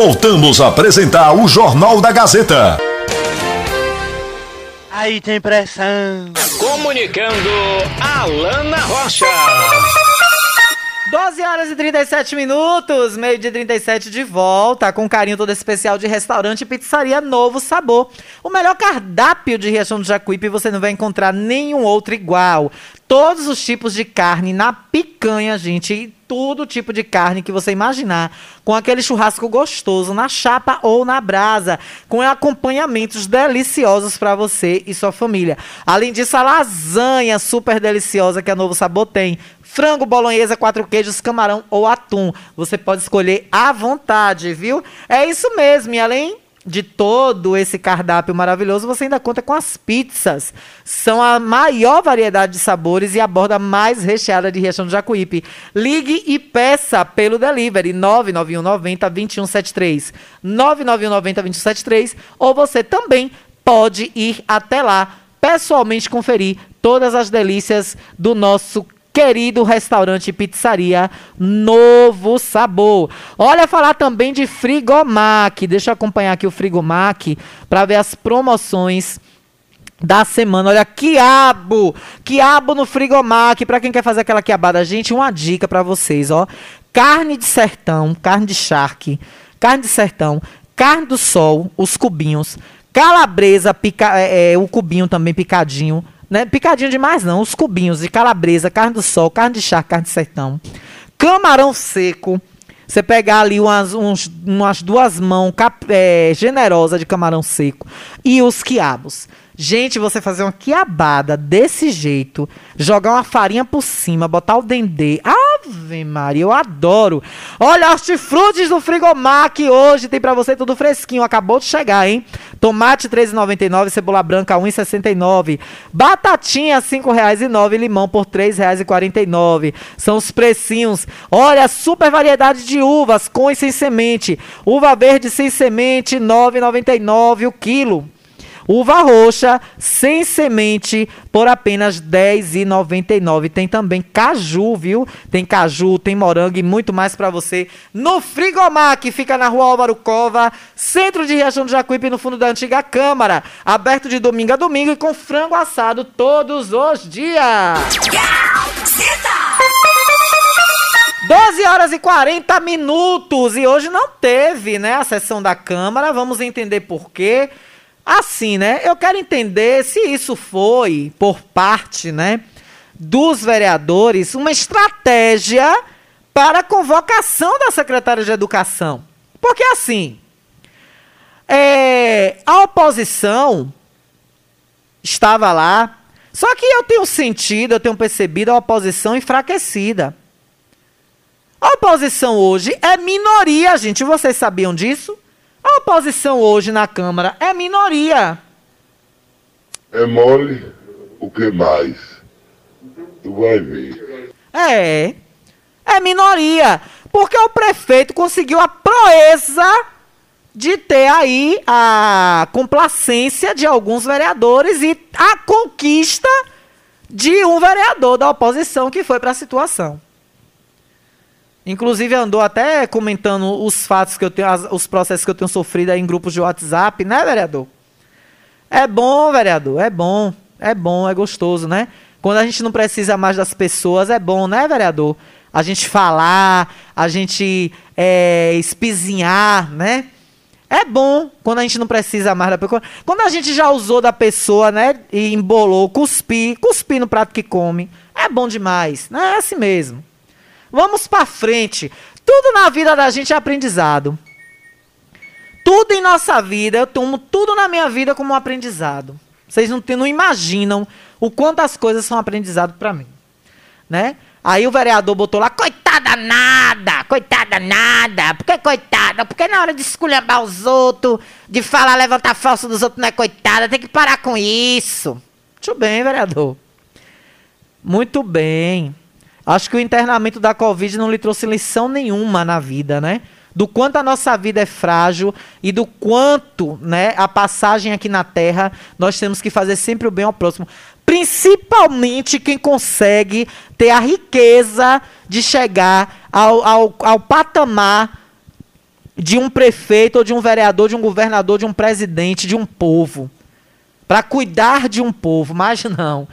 [0.00, 2.78] Voltamos a apresentar o Jornal da Gazeta.
[4.92, 6.30] Aí tem pressão.
[6.56, 7.50] Comunicando
[8.00, 9.26] Alana Rocha.
[11.10, 16.06] 12 horas e 37 minutos, meio de 37 de volta, com carinho todo especial de
[16.06, 18.10] restaurante e pizzaria Novo Sabor.
[18.44, 22.70] O melhor cardápio de Riachão do Jacuípe você não vai encontrar nenhum outro igual.
[23.06, 27.72] Todos os tipos de carne na picanha, gente, e todo tipo de carne que você
[27.72, 28.30] imaginar,
[28.62, 34.92] com aquele churrasco gostoso na chapa ou na brasa, com acompanhamentos deliciosos para você e
[34.92, 35.56] sua família.
[35.86, 39.38] Além disso, a lasanha super deliciosa que a Novo Sabor tem.
[39.78, 42.32] Frango, bolonhesa, quatro queijos, camarão ou atum.
[42.56, 44.82] Você pode escolher à vontade, viu?
[45.08, 45.94] É isso mesmo.
[45.94, 50.52] E além de todo esse cardápio maravilhoso, você ainda conta com as pizzas.
[50.84, 55.44] São a maior variedade de sabores e a borda mais recheada de Riachão do Jacuípe.
[55.72, 60.12] Ligue e peça pelo delivery 991 90 2173.
[60.42, 63.30] 991 90 2173 ou você também
[63.64, 68.84] pode ir até lá pessoalmente conferir todas as delícias do nosso
[69.18, 73.10] querido restaurante pizzaria Novo Sabor.
[73.36, 75.66] Olha, falar também de Frigomac.
[75.66, 77.36] Deixa eu acompanhar aqui o Frigomac
[77.68, 79.18] para ver as promoções
[80.00, 80.70] da semana.
[80.70, 81.96] Olha, quiabo!
[82.22, 83.66] Quiabo no Frigomac.
[83.66, 86.46] Para quem quer fazer aquela quiabada, gente, uma dica para vocês, ó.
[86.92, 89.18] Carne de sertão, carne de charque,
[89.58, 90.40] carne de sertão,
[90.76, 92.56] carne do sol, os cubinhos,
[92.92, 96.44] calabresa, pica, é, é, o cubinho também picadinho, né?
[96.44, 100.10] Picadinho demais não, os cubinhos de calabresa, carne do sol, carne de charque, carne de
[100.10, 100.60] sertão,
[101.16, 102.40] camarão seco.
[102.86, 105.52] Você pegar ali umas, uns, umas duas mãos
[105.90, 107.86] é, generosas de camarão seco
[108.24, 109.28] e os quiabos.
[109.54, 115.20] Gente, você fazer uma quiabada desse jeito, jogar uma farinha por cima, botar o dendê.
[115.66, 117.22] Ave Maria, eu adoro.
[117.58, 121.22] Olha, hortifrutis do Frigomac hoje tem pra você tudo fresquinho.
[121.22, 122.24] Acabou de chegar, hein?
[122.60, 125.58] Tomate R$ 3,99, cebola branca R$ 1,69.
[125.92, 129.74] Batatinha R$ 5,09 e limão por R$ 3,49.
[129.96, 131.06] São os precinhos.
[131.30, 134.38] Olha, super variedade de uvas com e sem semente.
[134.64, 138.08] Uva verde sem semente, R$ 9,99 o quilo.
[138.68, 142.06] Uva roxa sem semente por apenas R$
[142.42, 143.50] 10,99.
[143.50, 145.08] Tem também caju, viu?
[145.30, 149.64] Tem caju, tem morango e muito mais para você no Frigomar, que fica na rua
[149.64, 153.42] Álvaro Cova, centro de Riachão do Jacuípe, no fundo da antiga Câmara.
[153.64, 157.78] Aberto de domingo a domingo e com frango assado todos os dias.
[161.26, 166.12] 12 horas e 40 minutos e hoje não teve, né, a sessão da Câmara.
[166.12, 167.50] Vamos entender por quê.
[168.08, 168.80] Assim, né?
[168.84, 172.40] Eu quero entender se isso foi por parte, né,
[172.94, 175.82] dos vereadores uma estratégia
[176.32, 179.04] para a convocação da secretária de Educação.
[179.38, 180.18] Porque assim,
[181.46, 183.70] é, a oposição
[185.02, 185.98] estava lá,
[186.32, 190.16] só que eu tenho sentido, eu tenho percebido a oposição enfraquecida.
[191.60, 194.02] A oposição hoje é minoria, gente.
[194.02, 195.18] Vocês sabiam disso?
[195.68, 198.38] A oposição hoje na Câmara é minoria.
[199.92, 200.72] É mole
[201.20, 201.96] o que mais?
[203.22, 204.32] Tu vai ver.
[204.52, 205.14] É.
[205.84, 206.80] É minoria.
[207.12, 209.86] Porque o prefeito conseguiu a proeza
[210.54, 216.28] de ter aí a complacência de alguns vereadores e a conquista
[217.10, 220.00] de um vereador da oposição que foi para a situação.
[221.68, 225.48] Inclusive andou até comentando os fatos que eu tenho, as, os processos que eu tenho
[225.48, 227.66] sofrido aí em grupos de WhatsApp, né, vereador?
[228.70, 231.88] É bom, vereador, é bom, é bom, é gostoso, né?
[232.22, 235.14] Quando a gente não precisa mais das pessoas, é bom, né, vereador?
[235.52, 240.06] A gente falar, a gente é, espizinhar, né?
[240.70, 242.82] É bom quando a gente não precisa mais da pessoa.
[243.04, 245.00] Quando a gente já usou da pessoa, né?
[245.12, 247.90] E embolou, cuspir, cuspir no prato que come.
[248.14, 249.34] É bom demais, né?
[249.34, 250.07] É assim mesmo.
[250.70, 251.90] Vamos para frente.
[252.24, 254.18] Tudo na vida da gente é aprendizado.
[255.64, 259.18] Tudo em nossa vida, eu tomo tudo na minha vida como um aprendizado.
[259.46, 260.86] Vocês não, não imaginam
[261.20, 263.06] o quanto as coisas são aprendizado para mim,
[263.88, 264.16] né?
[264.42, 268.34] Aí o vereador botou lá, coitada nada, coitada nada.
[268.34, 269.24] Por que coitada?
[269.24, 273.12] Porque na hora de esculhambar os outros, de falar, levantar falso dos outros, não é
[273.12, 275.20] coitada, tem que parar com isso.
[275.54, 276.56] Muito bem, vereador.
[277.82, 278.94] Muito bem.
[279.48, 283.22] Acho que o internamento da Covid não lhe trouxe lição nenhuma na vida, né?
[283.56, 288.22] Do quanto a nossa vida é frágil e do quanto, né, a passagem aqui na
[288.22, 290.68] Terra, nós temos que fazer sempre o bem ao próximo.
[291.06, 298.20] Principalmente quem consegue ter a riqueza de chegar ao, ao, ao patamar
[299.16, 302.66] de um prefeito ou de um vereador, de um governador, de um presidente, de um
[302.66, 303.30] povo.
[304.06, 306.28] Para cuidar de um povo, mas não.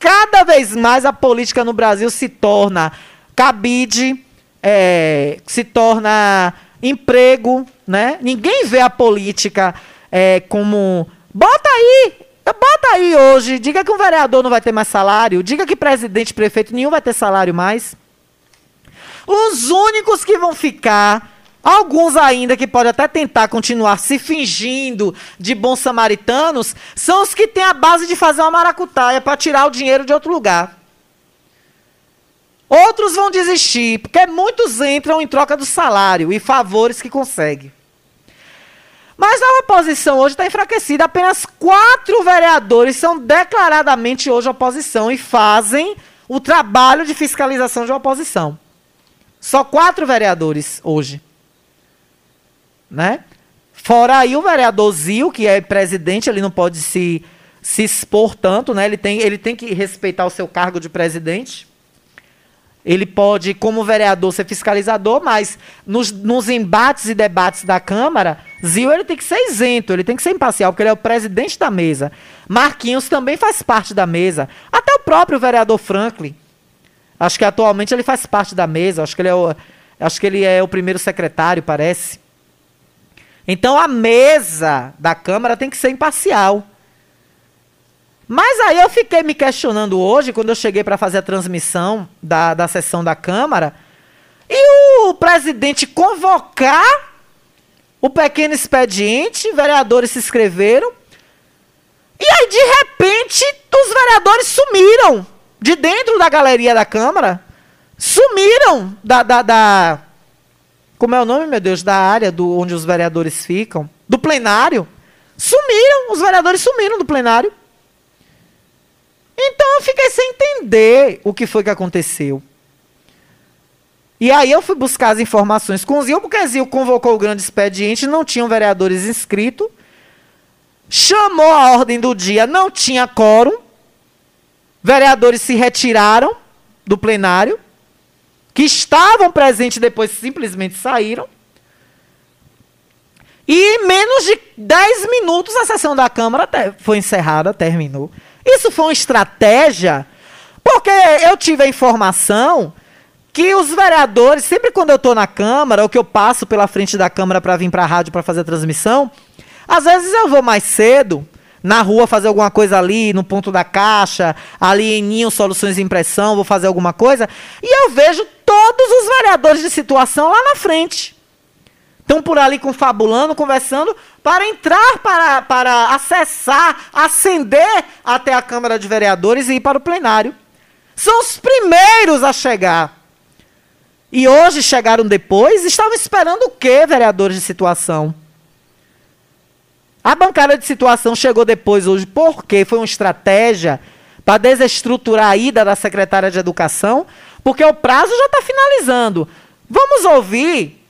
[0.00, 2.90] Cada vez mais a política no Brasil se torna
[3.36, 4.24] cabide,
[4.62, 8.18] é, se torna emprego, né?
[8.22, 9.74] Ninguém vê a política
[10.10, 11.06] é, como.
[11.32, 12.12] Bota aí!
[12.44, 16.34] Bota aí hoje, diga que um vereador não vai ter mais salário, diga que presidente,
[16.34, 17.94] prefeito, nenhum vai ter salário mais.
[19.26, 25.54] Os únicos que vão ficar, alguns ainda que podem até tentar continuar se fingindo de
[25.54, 29.70] bons samaritanos, são os que têm a base de fazer uma maracutaia para tirar o
[29.70, 30.78] dinheiro de outro lugar.
[32.68, 37.72] Outros vão desistir, porque muitos entram em troca do salário e favores que conseguem.
[39.20, 41.04] Mas a oposição hoje está enfraquecida.
[41.04, 45.94] Apenas quatro vereadores são declaradamente hoje oposição e fazem
[46.26, 48.58] o trabalho de fiscalização de oposição.
[49.38, 51.20] Só quatro vereadores hoje.
[52.90, 53.20] Né?
[53.72, 57.24] Fora aí o vereador Zil, que é presidente, ele não pode se,
[57.62, 58.84] se expor tanto, né?
[58.84, 61.70] ele, tem, ele tem que respeitar o seu cargo de presidente.
[62.84, 68.90] Ele pode, como vereador, ser fiscalizador, mas nos, nos, embates e debates da Câmara, Zil
[68.90, 71.58] ele tem que ser isento, ele tem que ser imparcial, porque ele é o presidente
[71.58, 72.10] da mesa.
[72.48, 74.48] Marquinhos também faz parte da mesa.
[74.72, 76.34] Até o próprio vereador Franklin.
[77.18, 79.02] Acho que atualmente ele faz parte da mesa.
[79.02, 79.54] Acho que ele é o,
[80.00, 82.18] acho que ele é o primeiro secretário, parece.
[83.52, 86.64] Então a mesa da Câmara tem que ser imparcial.
[88.28, 92.54] Mas aí eu fiquei me questionando hoje, quando eu cheguei para fazer a transmissão da,
[92.54, 93.74] da sessão da Câmara,
[94.48, 97.10] e o presidente convocar
[98.00, 100.92] o pequeno expediente, vereadores se inscreveram,
[102.20, 103.44] e aí de repente
[103.74, 105.26] os vereadores sumiram
[105.60, 107.42] de dentro da galeria da Câmara,
[107.98, 109.98] sumiram da, da, da
[111.00, 114.86] como é o nome, meu Deus, da área do, onde os vereadores ficam, do plenário.
[115.34, 117.50] Sumiram, os vereadores sumiram do plenário.
[119.34, 122.42] Então eu fiquei sem entender o que foi que aconteceu.
[124.20, 127.18] E aí eu fui buscar as informações com o Zil, porque o Zil convocou o
[127.18, 129.68] grande expediente, não tinham vereadores inscritos.
[130.90, 133.56] Chamou a ordem do dia, não tinha quórum.
[134.82, 136.36] Vereadores se retiraram
[136.86, 137.58] do plenário,
[138.60, 141.26] que estavam presentes depois simplesmente saíram.
[143.48, 146.46] E em menos de 10 minutos a sessão da Câmara
[146.78, 148.10] foi encerrada, terminou.
[148.44, 150.06] Isso foi uma estratégia,
[150.62, 150.90] porque
[151.26, 152.70] eu tive a informação
[153.32, 156.98] que os vereadores, sempre quando eu estou na Câmara, ou que eu passo pela frente
[156.98, 159.10] da Câmara para vir para a rádio para fazer a transmissão,
[159.66, 161.26] às vezes eu vou mais cedo,
[161.62, 165.82] na rua fazer alguma coisa ali, no ponto da caixa, ali em Ninho Soluções de
[165.82, 167.26] Impressão, vou fazer alguma coisa,
[167.62, 171.16] e eu vejo todos os vereadores de situação lá na frente.
[172.00, 178.88] Estão por ali confabulando, conversando, para entrar, para, para acessar, ascender até a Câmara de
[178.88, 180.34] Vereadores e ir para o plenário.
[180.96, 182.98] São os primeiros a chegar.
[184.10, 188.12] E hoje chegaram depois, estavam esperando o quê, vereadores de situação?
[190.02, 193.78] A bancada de situação chegou depois hoje porque foi uma estratégia
[194.24, 197.06] para desestruturar a ida da secretária de Educação,
[197.42, 199.28] porque o prazo já está finalizando.
[199.68, 200.80] Vamos ouvir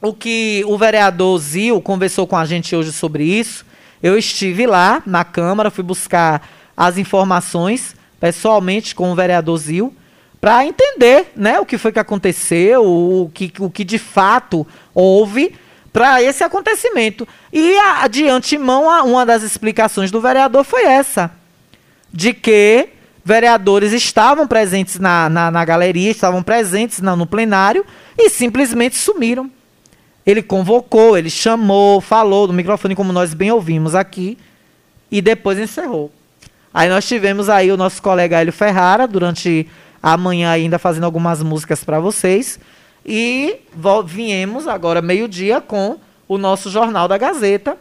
[0.00, 3.66] o que o vereador Zil conversou com a gente hoje sobre isso.
[4.02, 9.94] Eu estive lá na Câmara, fui buscar as informações pessoalmente com o vereador Zil
[10.40, 15.54] para entender né, o que foi que aconteceu, o que, o que de fato houve
[15.92, 17.26] para esse acontecimento.
[17.52, 21.32] E a, de antemão, uma das explicações do vereador foi essa:
[22.12, 22.90] de que
[23.28, 27.84] vereadores estavam presentes na, na, na galeria, estavam presentes na, no plenário
[28.16, 29.50] e simplesmente sumiram.
[30.24, 34.38] Ele convocou, ele chamou, falou no microfone, como nós bem ouvimos aqui,
[35.10, 36.10] e depois encerrou.
[36.72, 39.68] Aí nós tivemos aí o nosso colega Hélio Ferrara, durante
[40.02, 42.58] a manhã ainda fazendo algumas músicas para vocês.
[43.04, 43.56] E
[44.06, 47.76] viemos agora meio-dia com o nosso Jornal da Gazeta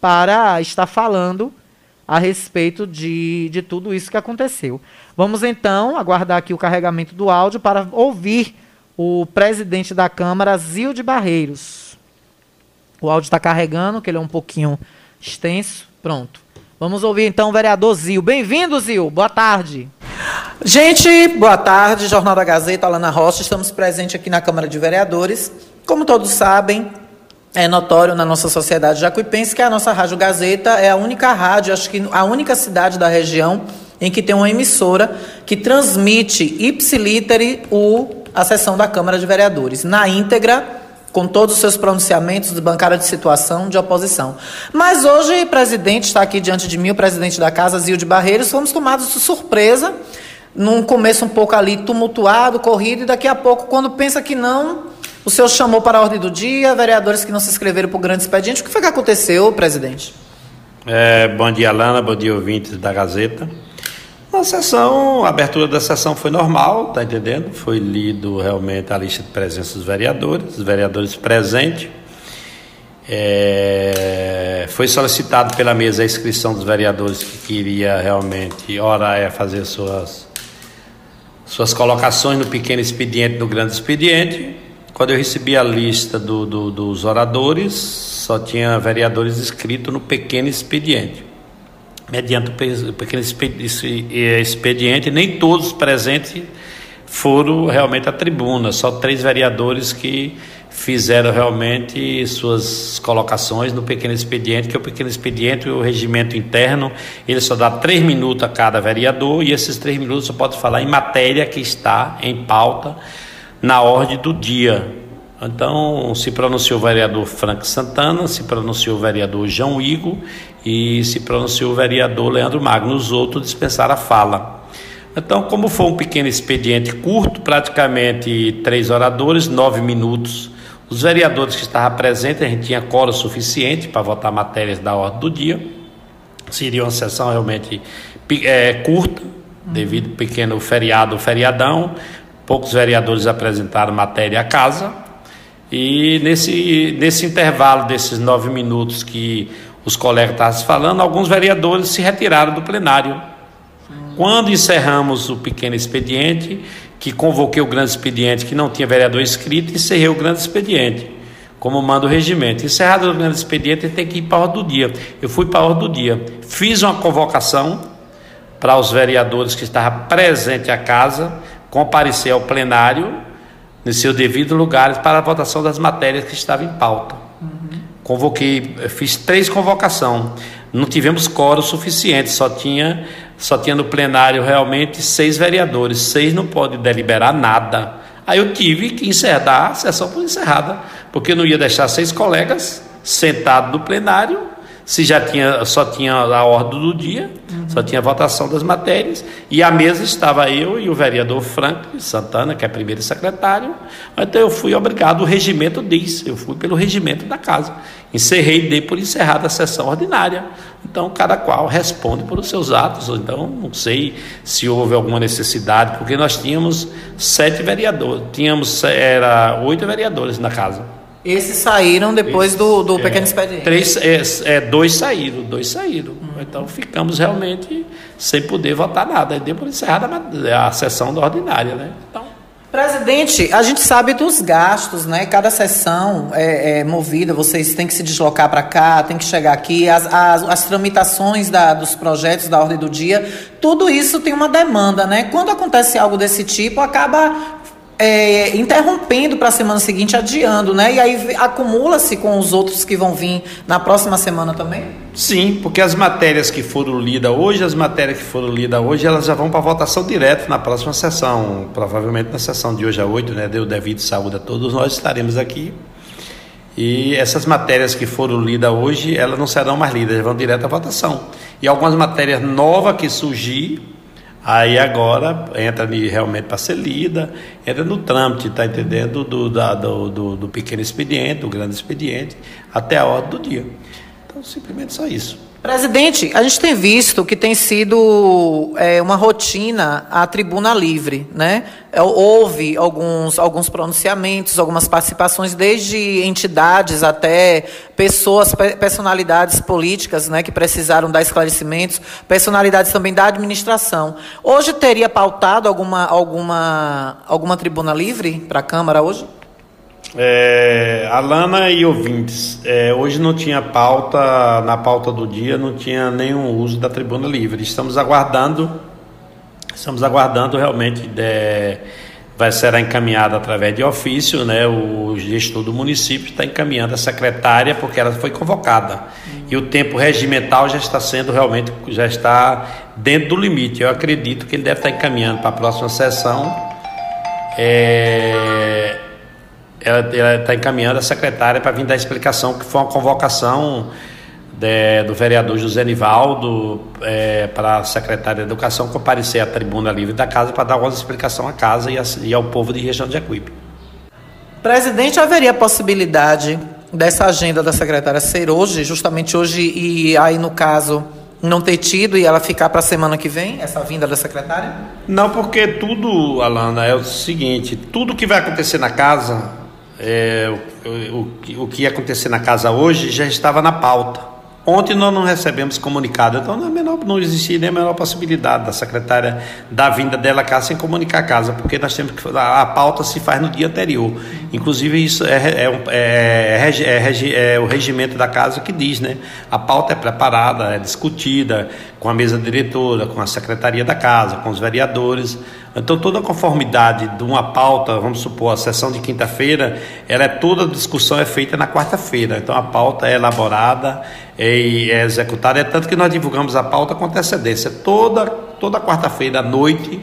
[0.00, 1.54] para estar falando
[2.10, 4.80] a respeito de, de tudo isso que aconteceu.
[5.16, 8.56] Vamos então aguardar aqui o carregamento do áudio para ouvir
[8.96, 11.96] o presidente da Câmara, Zilde Barreiros.
[13.00, 14.76] O áudio está carregando, que ele é um pouquinho
[15.20, 15.86] extenso.
[16.02, 16.40] Pronto.
[16.80, 18.20] Vamos ouvir então o vereador Zil.
[18.20, 19.08] Bem-vindo, Zil.
[19.08, 19.88] Boa tarde.
[20.64, 22.08] Gente, boa tarde.
[22.08, 23.40] Jornal da Gazeta, Alana Rocha.
[23.40, 25.52] Estamos presentes aqui na Câmara de Vereadores.
[25.86, 26.90] Como todos sabem,
[27.54, 31.72] é notório na nossa sociedade jacuipense que a nossa Rádio Gazeta é a única rádio,
[31.72, 33.62] acho que a única cidade da região
[34.00, 39.84] em que tem uma emissora que transmite ipsiliter o, a sessão da Câmara de Vereadores,
[39.84, 40.80] na íntegra,
[41.12, 44.36] com todos os seus pronunciamentos de bancada de situação de oposição.
[44.72, 48.70] Mas hoje, presidente, está aqui diante de mim, o presidente da casa, Zilde Barreiros, fomos
[48.72, 49.92] tomados de surpresa
[50.54, 54.84] num começo um pouco ali tumultuado, corrido, e daqui a pouco, quando pensa que não,
[55.24, 58.00] o senhor chamou para a ordem do dia, vereadores que não se inscreveram para o
[58.00, 58.62] grande expediente.
[58.62, 60.14] O que foi que aconteceu, presidente?
[60.86, 63.48] É, bom dia, Alana, bom dia, ouvintes da Gazeta.
[64.32, 67.52] A sessão, a abertura da sessão foi normal, tá entendendo?
[67.52, 71.88] Foi lido realmente a lista de presença dos vereadores, os vereadores presentes.
[73.08, 79.64] É, foi solicitado pela mesa a inscrição dos vereadores que queria realmente, ora é fazer
[79.64, 80.28] suas
[81.44, 84.69] suas colocações no pequeno expediente, no grande expediente.
[85.00, 90.46] Quando eu recebi a lista do, do, dos oradores, só tinha vereadores inscritos no pequeno
[90.46, 91.24] expediente.
[92.12, 96.42] Mediante o pequeno expediente, nem todos presentes
[97.06, 100.36] foram realmente à tribuna, só três vereadores que
[100.68, 106.92] fizeram realmente suas colocações no pequeno expediente, que é o pequeno expediente, o regimento interno,
[107.26, 110.82] ele só dá três minutos a cada vereador e esses três minutos só pode falar
[110.82, 112.98] em matéria que está em pauta
[113.60, 114.96] na ordem do dia.
[115.42, 120.16] Então, se pronunciou o vereador Frank Santana, se pronunciou o vereador João Igor
[120.64, 122.94] e se pronunciou o vereador Leandro Magno.
[122.94, 124.68] Os outros dispensaram a fala.
[125.16, 130.50] Então, como foi um pequeno expediente curto, praticamente três oradores, nove minutos
[130.90, 135.20] os vereadores que estavam presentes, a gente tinha coro suficiente para votar matérias da ordem
[135.20, 135.64] do dia.
[136.50, 137.80] Seria uma sessão realmente
[138.42, 139.22] é, curta,
[139.64, 141.94] devido ao pequeno feriado, feriadão.
[142.50, 144.92] Poucos vereadores apresentaram matéria à casa.
[145.70, 149.48] E nesse, nesse intervalo desses nove minutos que
[149.84, 153.22] os colegas estavam falando, alguns vereadores se retiraram do plenário.
[154.16, 156.64] Quando encerramos o pequeno expediente,
[156.98, 161.08] que convoquei o grande expediente, que não tinha vereador inscrito, encerrei o grande expediente,
[161.60, 162.66] como manda o regimento.
[162.66, 164.92] Encerrado o grande expediente, tem que ir para a ordem do dia.
[165.22, 166.20] Eu fui para a ordem do dia.
[166.42, 167.80] Fiz uma convocação
[168.58, 171.32] para os vereadores que estavam presentes à casa,
[171.70, 173.14] comparecer ao plenário,
[173.84, 177.14] nos seus devidos lugares, para a votação das matérias que estavam em pauta.
[177.40, 177.80] Uhum.
[178.02, 180.26] Convoquei, fiz três convocações.
[180.72, 183.06] Não tivemos coro suficiente, só tinha,
[183.38, 187.94] só tinha no plenário realmente seis vereadores, seis não pode deliberar nada.
[188.26, 190.78] Aí eu tive que encerrar a sessão por encerrada,
[191.10, 194.49] porque eu não ia deixar seis colegas sentados no plenário
[194.90, 197.68] se já tinha, só tinha a ordem do dia, uhum.
[197.68, 202.02] só tinha a votação das matérias, e a mesa estava eu e o vereador Frank
[202.02, 203.72] Santana, que é primeiro secretário,
[204.18, 207.72] então eu fui obrigado, o regimento diz, eu fui pelo regimento da casa.
[208.12, 210.46] Encerrei, dei por encerrada a sessão ordinária.
[210.84, 213.08] Então, cada qual responde por os seus atos.
[213.10, 219.86] Então, não sei se houve alguma necessidade, porque nós tínhamos sete vereadores, tínhamos era oito
[219.86, 220.99] vereadores na casa.
[221.24, 223.62] Esses saíram depois do, do pequeno é, expediente.
[223.62, 226.12] Três, é, é, dois saíram, dois saíram.
[226.12, 226.40] Uhum.
[226.40, 229.38] Então ficamos realmente sem poder votar nada.
[229.38, 230.08] Deu por encerrada
[230.54, 231.92] a, a sessão da ordinária, né?
[232.08, 232.24] Então,
[232.70, 235.26] Presidente, a gente sabe dos gastos, né?
[235.26, 239.52] Cada sessão é, é movida, vocês têm que se deslocar para cá, tem que chegar
[239.52, 243.28] aqui, as, as, as tramitações da, dos projetos da ordem do dia,
[243.60, 245.24] tudo isso tem uma demanda, né?
[245.32, 247.59] Quando acontece algo desse tipo, acaba
[248.02, 250.94] é, interrompendo para a semana seguinte, adiando, né?
[250.94, 254.84] E aí acumula-se com os outros que vão vir na próxima semana também?
[255.12, 259.26] Sim, porque as matérias que foram lidas hoje, as matérias que foram lidas hoje, elas
[259.26, 261.68] já vão para votação direto na próxima sessão.
[261.74, 263.48] Provavelmente na sessão de hoje a 8, né?
[263.48, 265.70] Deu devido saúde a todos nós, estaremos aqui.
[266.78, 270.68] E essas matérias que foram lidas hoje, elas não serão mais lidas, vão direto à
[270.68, 271.24] votação.
[271.60, 273.82] E algumas matérias novas que surgir,
[274.42, 277.32] Aí agora entra realmente para ser lida,
[277.66, 279.22] entra no trâmite, está entendendo?
[279.22, 282.36] Do, da, do, do, do, pequeno expediente, do grande expediente,
[282.72, 283.66] até a hora do dia.
[284.26, 285.49] Então, simplesmente só isso.
[285.62, 291.64] Presidente, a gente tem visto que tem sido é, uma rotina a tribuna livre, né?
[291.92, 300.50] É, houve alguns, alguns pronunciamentos, algumas participações, desde entidades até pessoas, personalidades políticas, né, que
[300.50, 304.16] precisaram dar esclarecimentos, personalidades também da administração.
[304.42, 309.26] Hoje teria pautado alguma, alguma, alguma tribuna livre para a Câmara hoje?
[310.16, 316.10] É, Alana e ouvintes, é, hoje não tinha pauta, na pauta do dia não tinha
[316.10, 317.62] nenhum uso da tribuna livre.
[317.62, 318.68] Estamos aguardando,
[319.74, 321.78] estamos aguardando realmente, de,
[322.36, 324.66] vai ser encaminhada através de ofício, né?
[324.66, 329.04] O gestor do município está encaminhando a secretária porque ela foi convocada.
[329.48, 333.82] E o tempo regimental já está sendo realmente, já está dentro do limite.
[333.82, 336.52] Eu acredito que ele deve estar encaminhando para a próxima sessão.
[337.58, 339.09] É,
[339.82, 343.90] ela está encaminhando a secretária para vir dar explicação, que foi uma convocação
[344.52, 350.12] de, do vereador José Nivaldo é, para a secretária de Educação comparecer à tribuna livre
[350.12, 353.08] da casa para dar uma explicação à casa e, a, e ao povo de região
[353.08, 353.50] de Jacuípe.
[354.62, 356.58] Presidente, haveria possibilidade
[356.92, 361.02] dessa agenda da secretária ser hoje, justamente hoje, e aí no caso
[361.42, 364.74] não ter tido e ela ficar para a semana que vem, essa vinda da secretária?
[365.08, 369.59] Não, porque tudo, Alana, é o seguinte: tudo que vai acontecer na casa
[370.00, 370.52] é,
[370.84, 374.30] o, o, o que ia acontecer na casa hoje já estava na pauta.
[374.64, 378.66] Ontem nós não recebemos comunicado, então não, é menor, não existia nem a menor possibilidade
[378.66, 382.60] da secretária da vinda dela cá sem comunicar a casa, porque nós temos que a,
[382.60, 384.12] a pauta se faz no dia anterior.
[384.52, 389.16] Inclusive isso é, é, é, é, é, o regimento da casa que diz, né?
[389.50, 391.70] A pauta é preparada, é discutida
[392.00, 395.38] com a mesa diretora, com a secretaria da casa, com os vereadores.
[395.76, 400.28] Então, toda a conformidade de uma pauta, vamos supor, a sessão de quinta-feira, ela é
[400.28, 402.38] toda discussão é feita na quarta-feira.
[402.38, 404.00] Então, a pauta é elaborada
[404.38, 405.60] e é executada.
[405.60, 407.70] É tanto que nós divulgamos a pauta com antecedência.
[407.70, 410.00] Toda, toda quarta-feira à noite,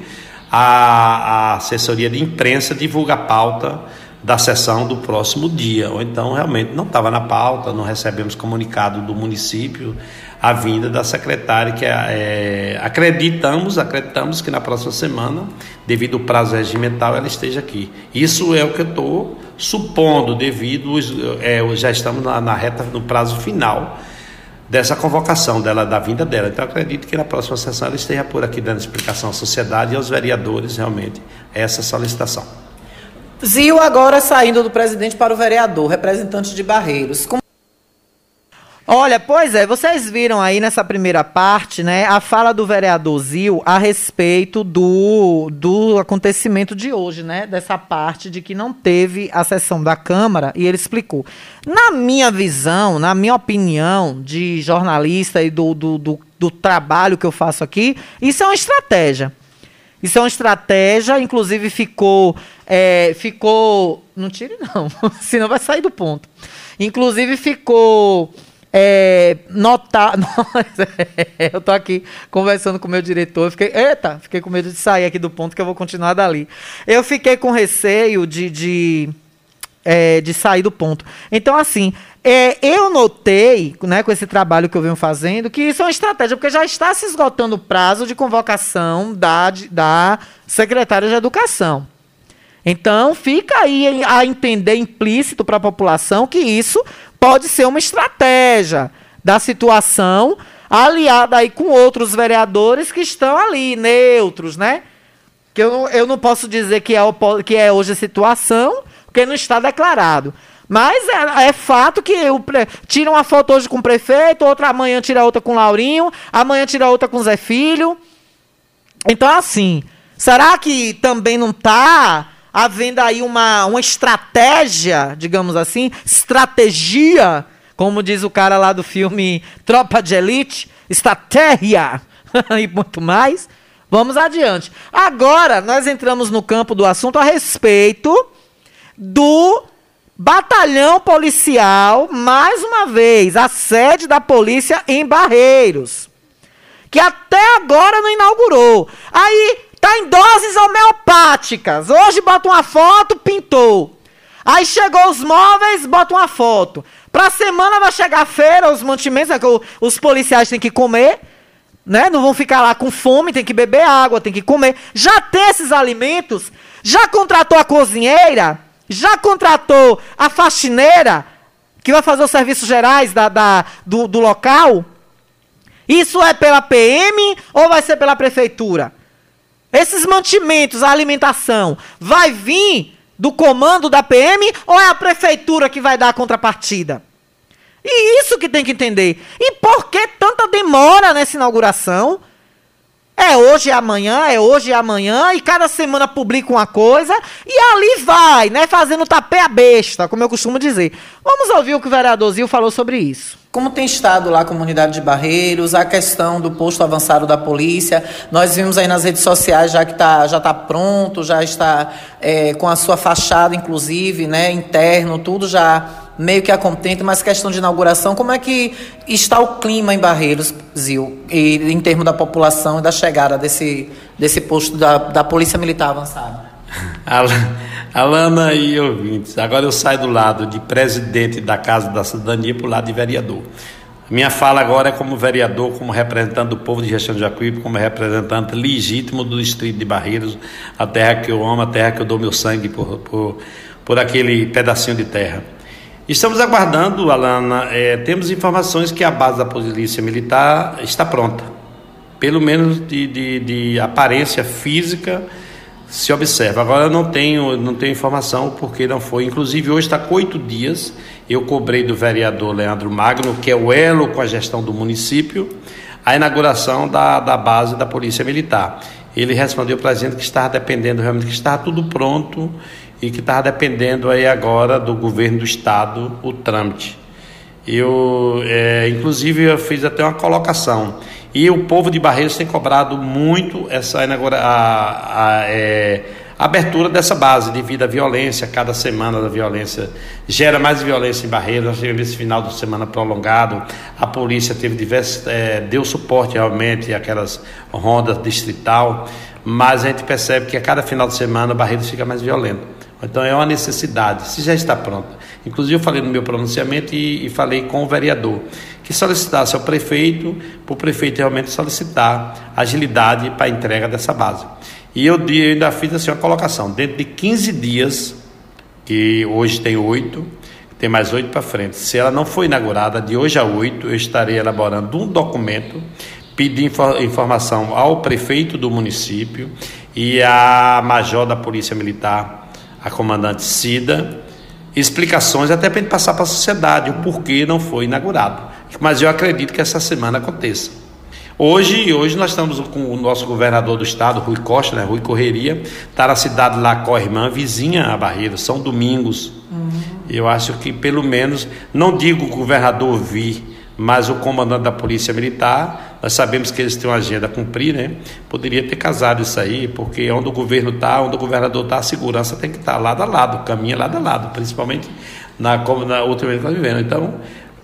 [0.52, 3.80] a, a assessoria de imprensa divulga a pauta
[4.24, 5.90] da sessão do próximo dia.
[5.90, 9.96] Ou então, realmente, não estava na pauta, não recebemos comunicado do município
[10.42, 15.44] a vinda da secretária, que é, é, acreditamos, acreditamos que na próxima semana,
[15.86, 17.92] devido ao prazo regimental, ela esteja aqui.
[18.14, 20.94] Isso é o que eu estou supondo, devido,
[21.42, 24.00] é, já estamos na, na, reta, no prazo final
[24.70, 26.50] dessa convocação dela, da vinda dela.
[26.50, 29.96] Então acredito que na próxima sessão ela esteja por aqui dando explicação à sociedade e
[29.96, 31.22] aos vereadores, realmente,
[31.54, 32.46] essa solicitação.
[33.44, 37.26] Zio agora saindo do presidente para o vereador, representante de Barreiros.
[37.26, 37.42] Como
[38.90, 43.62] Olha, pois é, vocês viram aí nessa primeira parte, né, a fala do vereador Zil
[43.66, 49.44] a respeito do, do acontecimento de hoje, né, dessa parte de que não teve a
[49.44, 51.26] sessão da Câmara e ele explicou.
[51.66, 57.26] Na minha visão, na minha opinião de jornalista e do, do, do, do trabalho que
[57.26, 59.34] eu faço aqui, isso é uma estratégia.
[60.02, 62.38] Isso é uma estratégia, inclusive ficou.
[62.66, 64.06] É, ficou.
[64.16, 64.88] Não tire, não,
[65.20, 66.30] senão vai sair do ponto.
[66.80, 68.32] Inclusive ficou
[68.80, 70.14] é, notar.
[71.52, 73.50] eu tô aqui conversando com o meu diretor.
[73.50, 76.48] Fiquei, eita, fiquei com medo de sair aqui do ponto que eu vou continuar dali.
[76.86, 79.10] Eu fiquei com receio de, de,
[79.84, 81.04] é, de sair do ponto.
[81.32, 81.92] Então, assim,
[82.24, 85.92] é, eu notei, né, com esse trabalho que eu venho fazendo, que isso é uma
[85.92, 91.88] estratégia, porque já está se esgotando o prazo de convocação da, da secretária de Educação.
[92.70, 96.84] Então, fica aí a entender implícito para a população que isso
[97.18, 98.92] pode ser uma estratégia
[99.24, 100.38] da situação,
[100.70, 104.84] aliada aí com outros vereadores que estão ali, neutros, né?
[105.54, 107.00] Que eu, eu não posso dizer que é,
[107.46, 110.34] que é hoje a situação, porque não está declarado.
[110.68, 112.44] Mas é, é fato que o
[112.86, 116.66] tira uma foto hoje com o prefeito, outra amanhã tira outra com o Laurinho, amanhã
[116.66, 117.98] tira outra com o Zé Filho.
[119.10, 119.84] Então, assim,
[120.18, 127.46] será que também não está havendo aí uma, uma estratégia, digamos assim, estratégia,
[127.76, 132.02] como diz o cara lá do filme Tropa de Elite, estratégia
[132.60, 133.48] e muito mais.
[133.92, 134.72] Vamos adiante.
[134.92, 138.12] Agora, nós entramos no campo do assunto a respeito
[138.98, 139.66] do
[140.18, 146.10] batalhão policial, mais uma vez, a sede da polícia em Barreiros.
[146.90, 148.90] Que até agora não inaugurou.
[149.12, 151.90] Aí tá em doses homeopáticas.
[151.90, 153.98] Hoje bota uma foto, pintou.
[154.44, 156.84] Aí chegou os móveis, bota uma foto.
[157.12, 159.46] Pra semana vai chegar a feira, os mantimentos, é que
[159.80, 161.20] os policiais têm que comer
[161.86, 162.10] né?
[162.10, 164.76] Não vão ficar lá com fome, tem que beber água, tem que comer.
[164.94, 166.52] Já tem esses alimentos?
[166.84, 168.60] Já contratou a cozinheira?
[168.90, 171.26] Já contratou a faxineira?
[171.82, 174.84] Que vai fazer os serviços gerais da, da do, do local?
[175.88, 178.92] Isso é pela PM ou vai ser pela prefeitura?
[179.72, 185.82] Esses mantimentos, a alimentação, vai vir do comando da PM ou é a prefeitura que
[185.82, 187.04] vai dar a contrapartida?
[187.84, 189.22] E isso que tem que entender.
[189.40, 192.20] E por que tanta demora nessa inauguração?
[193.20, 197.60] É hoje e amanhã, é hoje e amanhã, e cada semana publica uma coisa, e
[197.74, 200.92] ali vai, né, fazendo tapé a besta, como eu costumo dizer.
[201.26, 203.40] Vamos ouvir o que o vereador Zil falou sobre isso.
[203.52, 208.04] Como tem estado lá a comunidade de Barreiros, a questão do posto avançado da polícia,
[208.32, 211.92] nós vimos aí nas redes sociais já que tá, já está pronto, já está
[212.22, 217.22] é, com a sua fachada, inclusive, né, interno, tudo já meio que a contente, mas
[217.22, 218.74] questão de inauguração, como é que
[219.08, 223.90] está o clima em Barreiros, Zil, e, em termos da população e da chegada desse,
[224.18, 226.48] desse posto da, da Polícia Militar Avançada?
[227.94, 232.68] Alana e ouvintes, agora eu saio do lado de presidente da Casa da Cidadania para
[232.68, 233.42] o lado de vereador.
[234.10, 237.78] Minha fala agora é como vereador, como representante do povo de Gestão de Jacuípe, como
[237.78, 240.38] representante legítimo do distrito de Barreiros,
[240.80, 243.38] a terra que eu amo, a terra que eu dou meu sangue por, por,
[243.84, 245.44] por aquele pedacinho de terra.
[246.08, 251.44] Estamos aguardando, Alana, é, temos informações que a base da Polícia Militar está pronta,
[252.18, 255.22] pelo menos de, de, de aparência física
[255.90, 256.62] se observa.
[256.62, 259.26] Agora eu não tenho, não tenho informação porque não foi.
[259.26, 260.94] Inclusive hoje está com oito dias.
[261.30, 265.50] Eu cobrei do vereador Leandro Magno, que é o elo com a gestão do município,
[266.06, 268.80] a inauguração da, da base da Polícia Militar.
[269.14, 272.50] Ele respondeu para a gente que estava dependendo realmente, que estava tudo pronto
[273.02, 276.98] e que estava dependendo aí agora do governo do estado o trâmite.
[277.68, 281.00] Eu, é, inclusive, eu fiz até uma colocação.
[281.34, 286.06] E o povo de Barreiros tem cobrado muito essa a, a, a, é,
[286.40, 288.48] abertura dessa base devido à violência.
[288.48, 289.90] Cada semana da violência
[290.28, 291.66] gera mais violência em Barreiros.
[291.66, 293.62] Nós tivemos esse final de semana prolongado.
[294.00, 299.10] A polícia teve diversos, é, deu suporte realmente àquelas rondas distrital.
[299.44, 302.77] Mas a gente percebe que a cada final de semana Barreiros fica mais violento.
[303.02, 305.10] Então é uma necessidade, se já está pronta.
[305.46, 308.42] Inclusive eu falei no meu pronunciamento e, e falei com o vereador
[308.84, 310.36] que solicitasse ao prefeito,
[310.66, 314.46] para o prefeito realmente solicitar agilidade para a entrega dessa base.
[314.96, 318.16] E eu, eu ainda fiz assim uma colocação, dentro de 15 dias,
[318.84, 320.26] que hoje tem oito,
[320.80, 321.76] tem mais oito para frente.
[321.76, 325.84] Se ela não for inaugurada, de hoje a oito, eu estarei elaborando um documento
[326.36, 326.72] pedindo
[327.02, 329.52] informação ao prefeito do município
[329.96, 332.47] e à major da Polícia Militar
[332.88, 334.22] a comandante Cida,
[334.76, 338.42] explicações até para a gente passar para a sociedade o porquê não foi inaugurado.
[338.80, 340.72] Mas eu acredito que essa semana aconteça.
[341.40, 345.62] Hoje, hoje nós estamos com o nosso governador do estado, Rui Costa, né, Rui Correria,
[345.90, 349.32] está na cidade lá com a irmã vizinha a Barreira, são domingos.
[349.52, 349.70] Uhum.
[350.10, 353.44] Eu acho que pelo menos, não digo o governador vir,
[353.78, 357.74] mas o comandante da Polícia Militar, nós sabemos que eles têm uma agenda a cumprir,
[357.74, 357.92] né?
[358.30, 361.84] Poderia ter casado isso aí, porque onde o governo está, onde o governador está, a
[361.84, 364.90] segurança tem que estar tá lado a lado, caminha lado a lado, principalmente
[365.40, 366.82] na, na última vez que nós vivemos.
[366.82, 367.16] Então,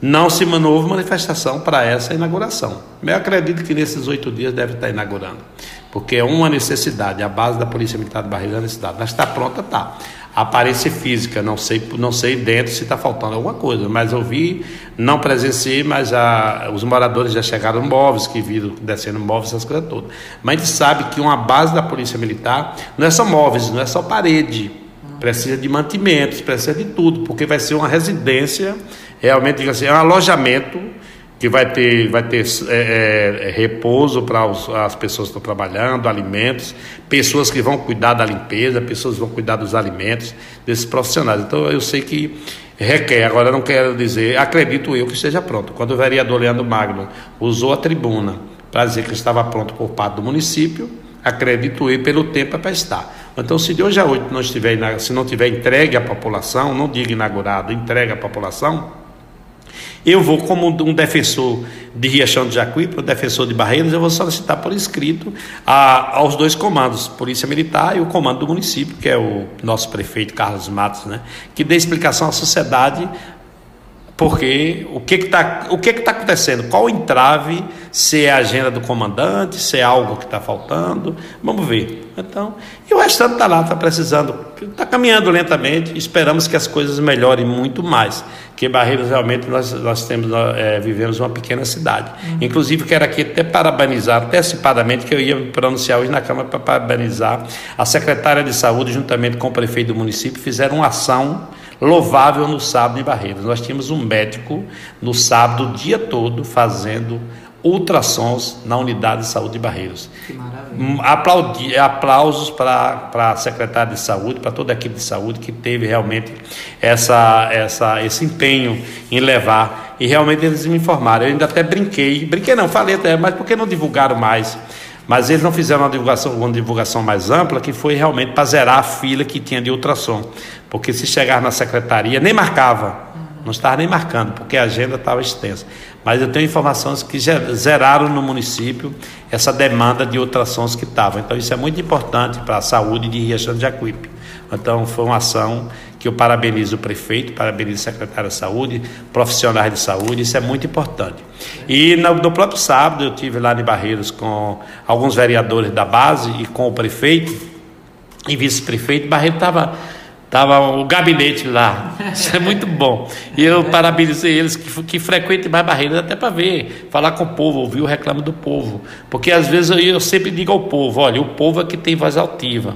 [0.01, 2.81] não se houve manifestação para essa inauguração.
[3.01, 5.37] Eu acredito que nesses oito dias deve estar inaugurando,
[5.91, 8.97] porque é uma necessidade, a base da Polícia Militar de Barreira é necessidade.
[8.99, 9.97] Mas está pronta, está
[10.35, 14.65] aparência física, não sei, não sei dentro se está faltando alguma coisa, mas eu vi,
[14.97, 19.87] não presenciei, mas a, os moradores já chegaram móveis, que viram descendo móveis, essas coisas
[19.87, 20.11] todas.
[20.41, 23.79] Mas a gente sabe que uma base da Polícia Militar não é só móveis, não
[23.79, 24.71] é só parede,
[25.19, 28.75] precisa de mantimentos, precisa de tudo, porque vai ser uma residência,
[29.19, 30.79] realmente, assim, é um alojamento
[31.43, 34.45] que vai ter, vai ter é, é, repouso para
[34.85, 36.73] as pessoas que estão trabalhando, alimentos,
[37.09, 40.33] pessoas que vão cuidar da limpeza, pessoas que vão cuidar dos alimentos
[40.65, 41.41] desses profissionais.
[41.41, 42.41] Então eu sei que
[42.77, 45.73] requer, agora não quero dizer, acredito eu que esteja pronto.
[45.73, 47.09] Quando o vereador Leandro Magno
[47.41, 48.35] usou a tribuna
[48.71, 50.89] para dizer que estava pronto por parte do município,
[51.21, 53.33] acredito eu, pelo tempo é para estar.
[53.37, 56.87] Então, se de hoje a hoje não estiver, se não tiver entregue à população, não
[56.87, 59.02] diga inaugurado, entregue à população,
[60.05, 61.63] eu vou, como um defensor
[61.95, 65.33] de Riachão de Jacuípe, um defensor de Barreiras, eu vou solicitar por escrito
[65.65, 69.89] a, aos dois comandos, Polícia Militar e o comando do município, que é o nosso
[69.89, 71.21] prefeito Carlos Matos, né,
[71.53, 73.07] que dê explicação à sociedade
[74.23, 76.69] porque o que está o que que tá acontecendo?
[76.69, 77.61] Qual o entrave?
[77.91, 81.13] Se é a agenda do comandante, se é algo que está faltando?
[81.43, 82.09] Vamos ver.
[82.17, 82.55] Então,
[82.89, 85.95] e o restante está lá, está precisando, está caminhando lentamente.
[85.97, 88.23] Esperamos que as coisas melhorem muito mais.
[88.55, 92.11] Que Barreiros realmente nós, nós temos, é, vivemos uma pequena cidade.
[92.23, 92.37] Uhum.
[92.41, 96.59] Inclusive, quero aqui até parabenizar, antecipadamente, que eu ia me pronunciar hoje na Câmara para
[96.59, 97.45] parabenizar
[97.77, 101.49] a secretária de saúde, juntamente com o prefeito do município, fizeram uma ação
[101.83, 103.43] louvável no sábado em Barreiras.
[103.43, 104.63] Nós tínhamos um médico
[105.01, 107.19] no sábado o dia todo fazendo
[107.63, 110.09] ultrassons na unidade de saúde de Barreiros.
[110.27, 111.01] Que maravilha.
[111.01, 115.87] Aplaudi, aplausos para a secretária de saúde, para toda a equipe de saúde que teve
[115.87, 116.33] realmente
[116.81, 119.95] essa, essa, esse empenho em levar.
[119.99, 121.25] E realmente eles me informaram.
[121.25, 124.57] Eu ainda até brinquei, brinquei não, falei até, mas por que não divulgaram mais?
[125.07, 128.79] Mas eles não fizeram uma divulgação, uma divulgação mais ampla, que foi realmente para zerar
[128.79, 130.29] a fila que tinha de ultrassom.
[130.69, 135.21] Porque se chegar na secretaria, nem marcava, não estava nem marcando, porque a agenda estava
[135.21, 135.65] extensa.
[136.03, 138.93] Mas eu tenho informações que zeraram no município
[139.29, 141.19] essa demanda de ultrassons que estava.
[141.19, 144.09] Então isso é muito importante para a saúde de Riachão de Jacuípe.
[144.51, 145.69] Então foi uma ação
[146.03, 148.81] que eu parabenizo o prefeito, parabenizo o secretário de saúde,
[149.13, 151.23] profissionais de saúde, isso é muito importante.
[151.65, 156.29] E no, no próprio sábado eu tive lá em Barreiros com alguns vereadores da base
[156.41, 157.33] e com o prefeito
[158.27, 159.07] e vice-prefeito.
[159.07, 159.77] Barreiro estava
[160.29, 161.95] Tava o gabinete lá.
[162.11, 163.07] Isso é muito bom.
[163.37, 167.27] E eu parabenizei eles que, que frequentem mais barreiras, até para ver, falar com o
[167.27, 168.81] povo, ouvir o reclamo do povo.
[169.11, 171.95] Porque às vezes eu, eu sempre digo ao povo: olha, o povo é que tem
[171.95, 172.75] voz altiva.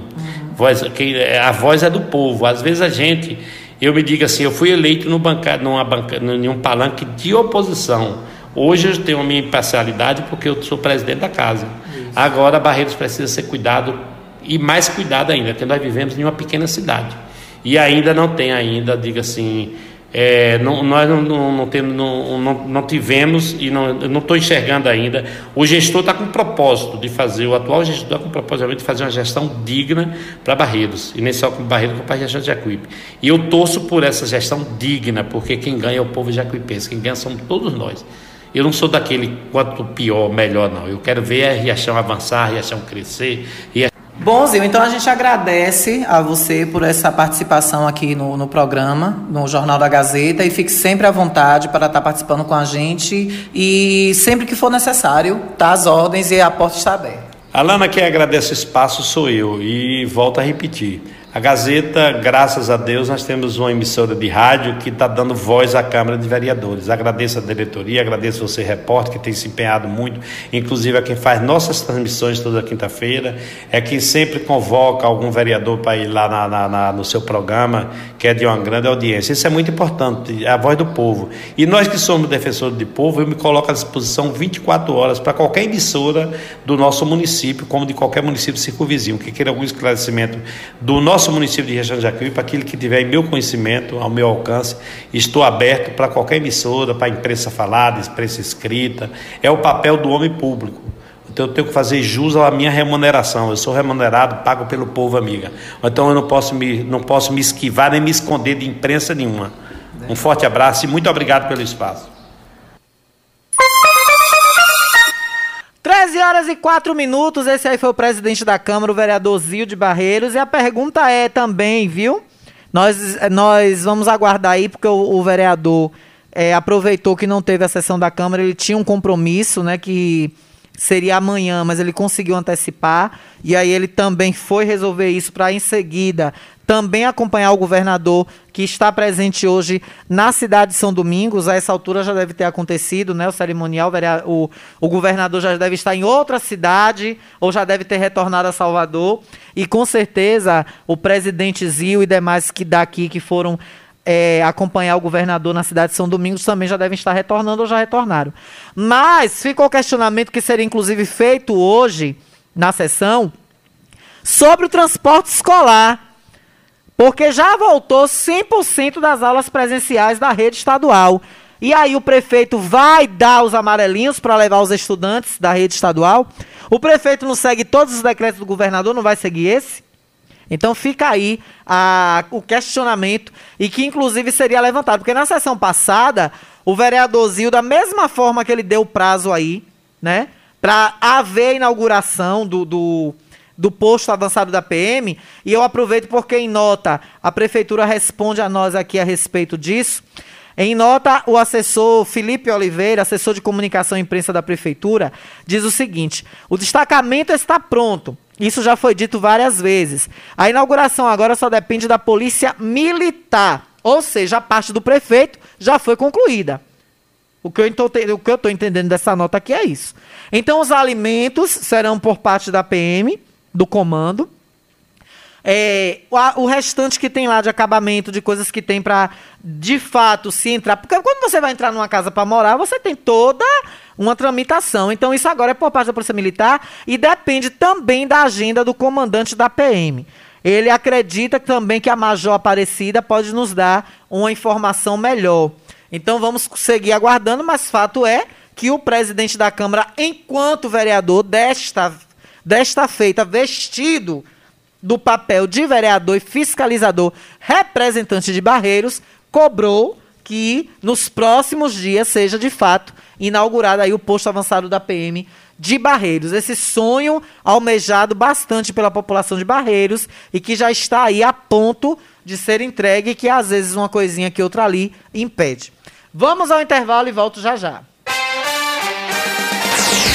[0.58, 2.44] Voz, que, a voz é do povo.
[2.44, 3.38] Às vezes a gente,
[3.80, 7.32] eu me digo assim: eu fui eleito no bancada, numa banca, em um palanque de
[7.32, 8.18] oposição.
[8.56, 11.64] Hoje eu tenho a minha imparcialidade porque eu sou presidente da casa.
[11.94, 12.10] Isso.
[12.16, 14.00] Agora Barreiros precisa ser cuidado
[14.42, 17.16] e mais cuidado ainda, porque nós vivemos em uma pequena cidade
[17.64, 19.74] e ainda não tem ainda, diga assim,
[20.12, 25.24] é, não, nós não, não, temos, não, tivemos e não estou enxergando ainda.
[25.54, 28.74] O gestor está com o propósito de fazer, o atual gestor está com o propósito
[28.74, 32.18] de fazer uma gestão digna para Barreiros, e nem só com Barreiros, como para a
[32.20, 32.88] gestão de Jacuípe.
[33.20, 37.00] E eu torço por essa gestão digna, porque quem ganha é o povo jacuipense, quem
[37.00, 38.04] ganha somos todos nós.
[38.54, 40.88] Eu não sou daquele quanto pior, melhor, não.
[40.88, 43.46] Eu quero ver a Riachão avançar, a Riachão crescer.
[43.74, 48.48] Riachão Bom, Zil, então a gente agradece a você por essa participação aqui no, no
[48.48, 52.64] programa, no Jornal da Gazeta, e fique sempre à vontade para estar participando com a
[52.64, 57.28] gente e sempre que for necessário, tá às ordens e a porta está aberta.
[57.52, 61.00] Alana, quem agradece o espaço sou eu e volto a repetir.
[61.38, 65.72] A Gazeta, graças a Deus, nós temos uma emissora de rádio que está dando voz
[65.72, 66.90] à Câmara de Vereadores.
[66.90, 70.18] Agradeço a diretoria, agradeço você, repórter, que tem se empenhado muito,
[70.52, 73.38] inclusive a quem faz nossas transmissões toda quinta-feira,
[73.70, 77.88] é quem sempre convoca algum vereador para ir lá na, na, na, no seu programa,
[78.18, 79.32] que é de uma grande audiência.
[79.32, 81.28] Isso é muito importante, é a voz do povo.
[81.56, 85.32] E nós que somos defensores do povo, eu me coloco à disposição 24 horas para
[85.32, 86.32] qualquer emissora
[86.66, 90.36] do nosso município, como de qualquer município circunvizinho, que queira algum esclarecimento
[90.80, 93.98] do nosso nosso município de Região de Jacuí, para aquele que tiver em meu conhecimento,
[93.98, 94.76] ao meu alcance,
[95.12, 99.10] estou aberto para qualquer emissora, para a imprensa falada, imprensa escrita.
[99.42, 100.80] É o papel do homem público.
[101.30, 103.50] Então eu tenho que fazer jus à minha remuneração.
[103.50, 105.52] Eu sou remunerado, pago pelo povo, amiga.
[105.84, 109.52] Então eu não posso me, não posso me esquivar nem me esconder de imprensa nenhuma.
[110.08, 112.17] Um forte abraço e muito obrigado pelo espaço.
[116.08, 117.46] 13 horas e 4 minutos.
[117.46, 120.34] Esse aí foi o presidente da Câmara, o vereador Zio de Barreiros.
[120.34, 122.22] E a pergunta é também, viu?
[122.72, 125.90] Nós, nós vamos aguardar aí, porque o, o vereador
[126.32, 129.76] é, aproveitou que não teve a sessão da Câmara, ele tinha um compromisso, né?
[129.76, 130.32] Que
[130.72, 133.20] seria amanhã, mas ele conseguiu antecipar.
[133.44, 136.32] E aí ele também foi resolver isso para em seguida
[136.68, 141.48] também acompanhar o governador que está presente hoje na cidade de São Domingos.
[141.48, 143.26] A essa altura já deve ter acontecido, né?
[143.26, 143.90] O cerimonial,
[144.26, 148.52] o, o governador já deve estar em outra cidade ou já deve ter retornado a
[148.52, 149.22] Salvador.
[149.56, 153.58] E com certeza o presidente Zio e demais que daqui que foram
[154.04, 157.66] é, acompanhar o governador na cidade de São Domingos também já devem estar retornando ou
[157.66, 158.30] já retornaram.
[158.74, 162.14] Mas ficou o questionamento que seria inclusive feito hoje
[162.54, 163.32] na sessão
[164.22, 166.07] sobre o transporte escolar.
[166.98, 171.22] Porque já voltou 100% das aulas presenciais da rede estadual.
[171.62, 176.26] E aí o prefeito vai dar os amarelinhos para levar os estudantes da rede estadual.
[176.68, 179.84] O prefeito não segue todos os decretos do governador, não vai seguir esse?
[180.50, 186.32] Então fica aí a, o questionamento e que inclusive seria levantado, porque na sessão passada
[186.64, 189.62] o vereador Zil, da mesma forma que ele deu o prazo aí,
[190.02, 190.28] né,
[190.60, 193.14] para haver inauguração do, do,
[193.58, 198.48] do posto avançado da PM, e eu aproveito porque em nota a prefeitura responde a
[198.48, 200.04] nós aqui a respeito disso.
[200.56, 205.12] Em nota, o assessor Felipe Oliveira, assessor de comunicação e imprensa da prefeitura,
[205.44, 208.16] diz o seguinte: o destacamento está pronto.
[208.40, 210.08] Isso já foi dito várias vezes.
[210.36, 213.66] A inauguração agora só depende da polícia militar.
[213.82, 216.60] Ou seja, a parte do prefeito já foi concluída.
[217.42, 219.94] O que eu estou entendendo dessa nota aqui é isso.
[220.30, 223.18] Então, os alimentos serão por parte da PM,
[223.58, 224.30] do comando.
[225.42, 229.10] É, o, o, restante que tem lá de acabamento, de coisas que tem para,
[229.42, 230.76] de fato, se entrar.
[230.76, 233.44] Porque quando você vai entrar numa casa para morar, você tem toda
[233.96, 234.92] uma tramitação.
[234.92, 238.72] Então, isso agora é por parte da Polícia Militar e depende também da agenda do
[238.72, 240.06] comandante da PM.
[240.44, 245.50] Ele acredita também que a Major Aparecida pode nos dar uma informação melhor.
[245.90, 251.92] Então, vamos seguir aguardando, mas fato é que o presidente da Câmara, enquanto vereador desta,
[252.48, 254.24] desta feita, vestido
[254.82, 262.38] do papel de vereador e fiscalizador representante de Barreiros, cobrou que nos próximos dias seja
[262.38, 265.28] de fato inaugurado aí o posto avançado da PM
[265.58, 266.32] de Barreiros.
[266.32, 271.98] Esse sonho almejado bastante pela população de Barreiros e que já está aí a ponto
[272.24, 275.70] de ser entregue, que às vezes uma coisinha que outra ali impede.
[276.14, 277.82] Vamos ao intervalo e volto já já.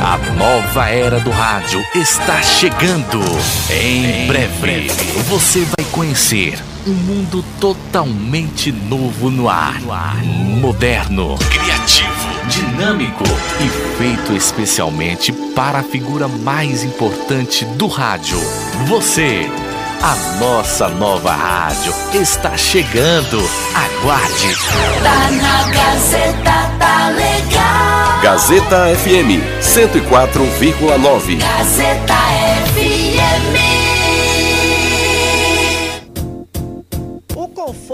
[0.00, 3.20] a nova era do rádio está chegando.
[3.70, 4.88] Em breve,
[5.28, 9.80] você vai conhecer um mundo totalmente novo no ar.
[10.60, 13.24] Moderno, criativo, dinâmico
[13.60, 18.38] e feito especialmente para a figura mais importante do rádio.
[18.86, 19.48] Você.
[20.04, 23.38] A nossa nova rádio está chegando.
[23.72, 24.56] Aguarde.
[25.00, 28.20] Tá na Gazeta, tá legal.
[28.20, 31.38] Gazeta FM 104,9.
[31.38, 32.14] Gazeta
[32.74, 33.82] FM.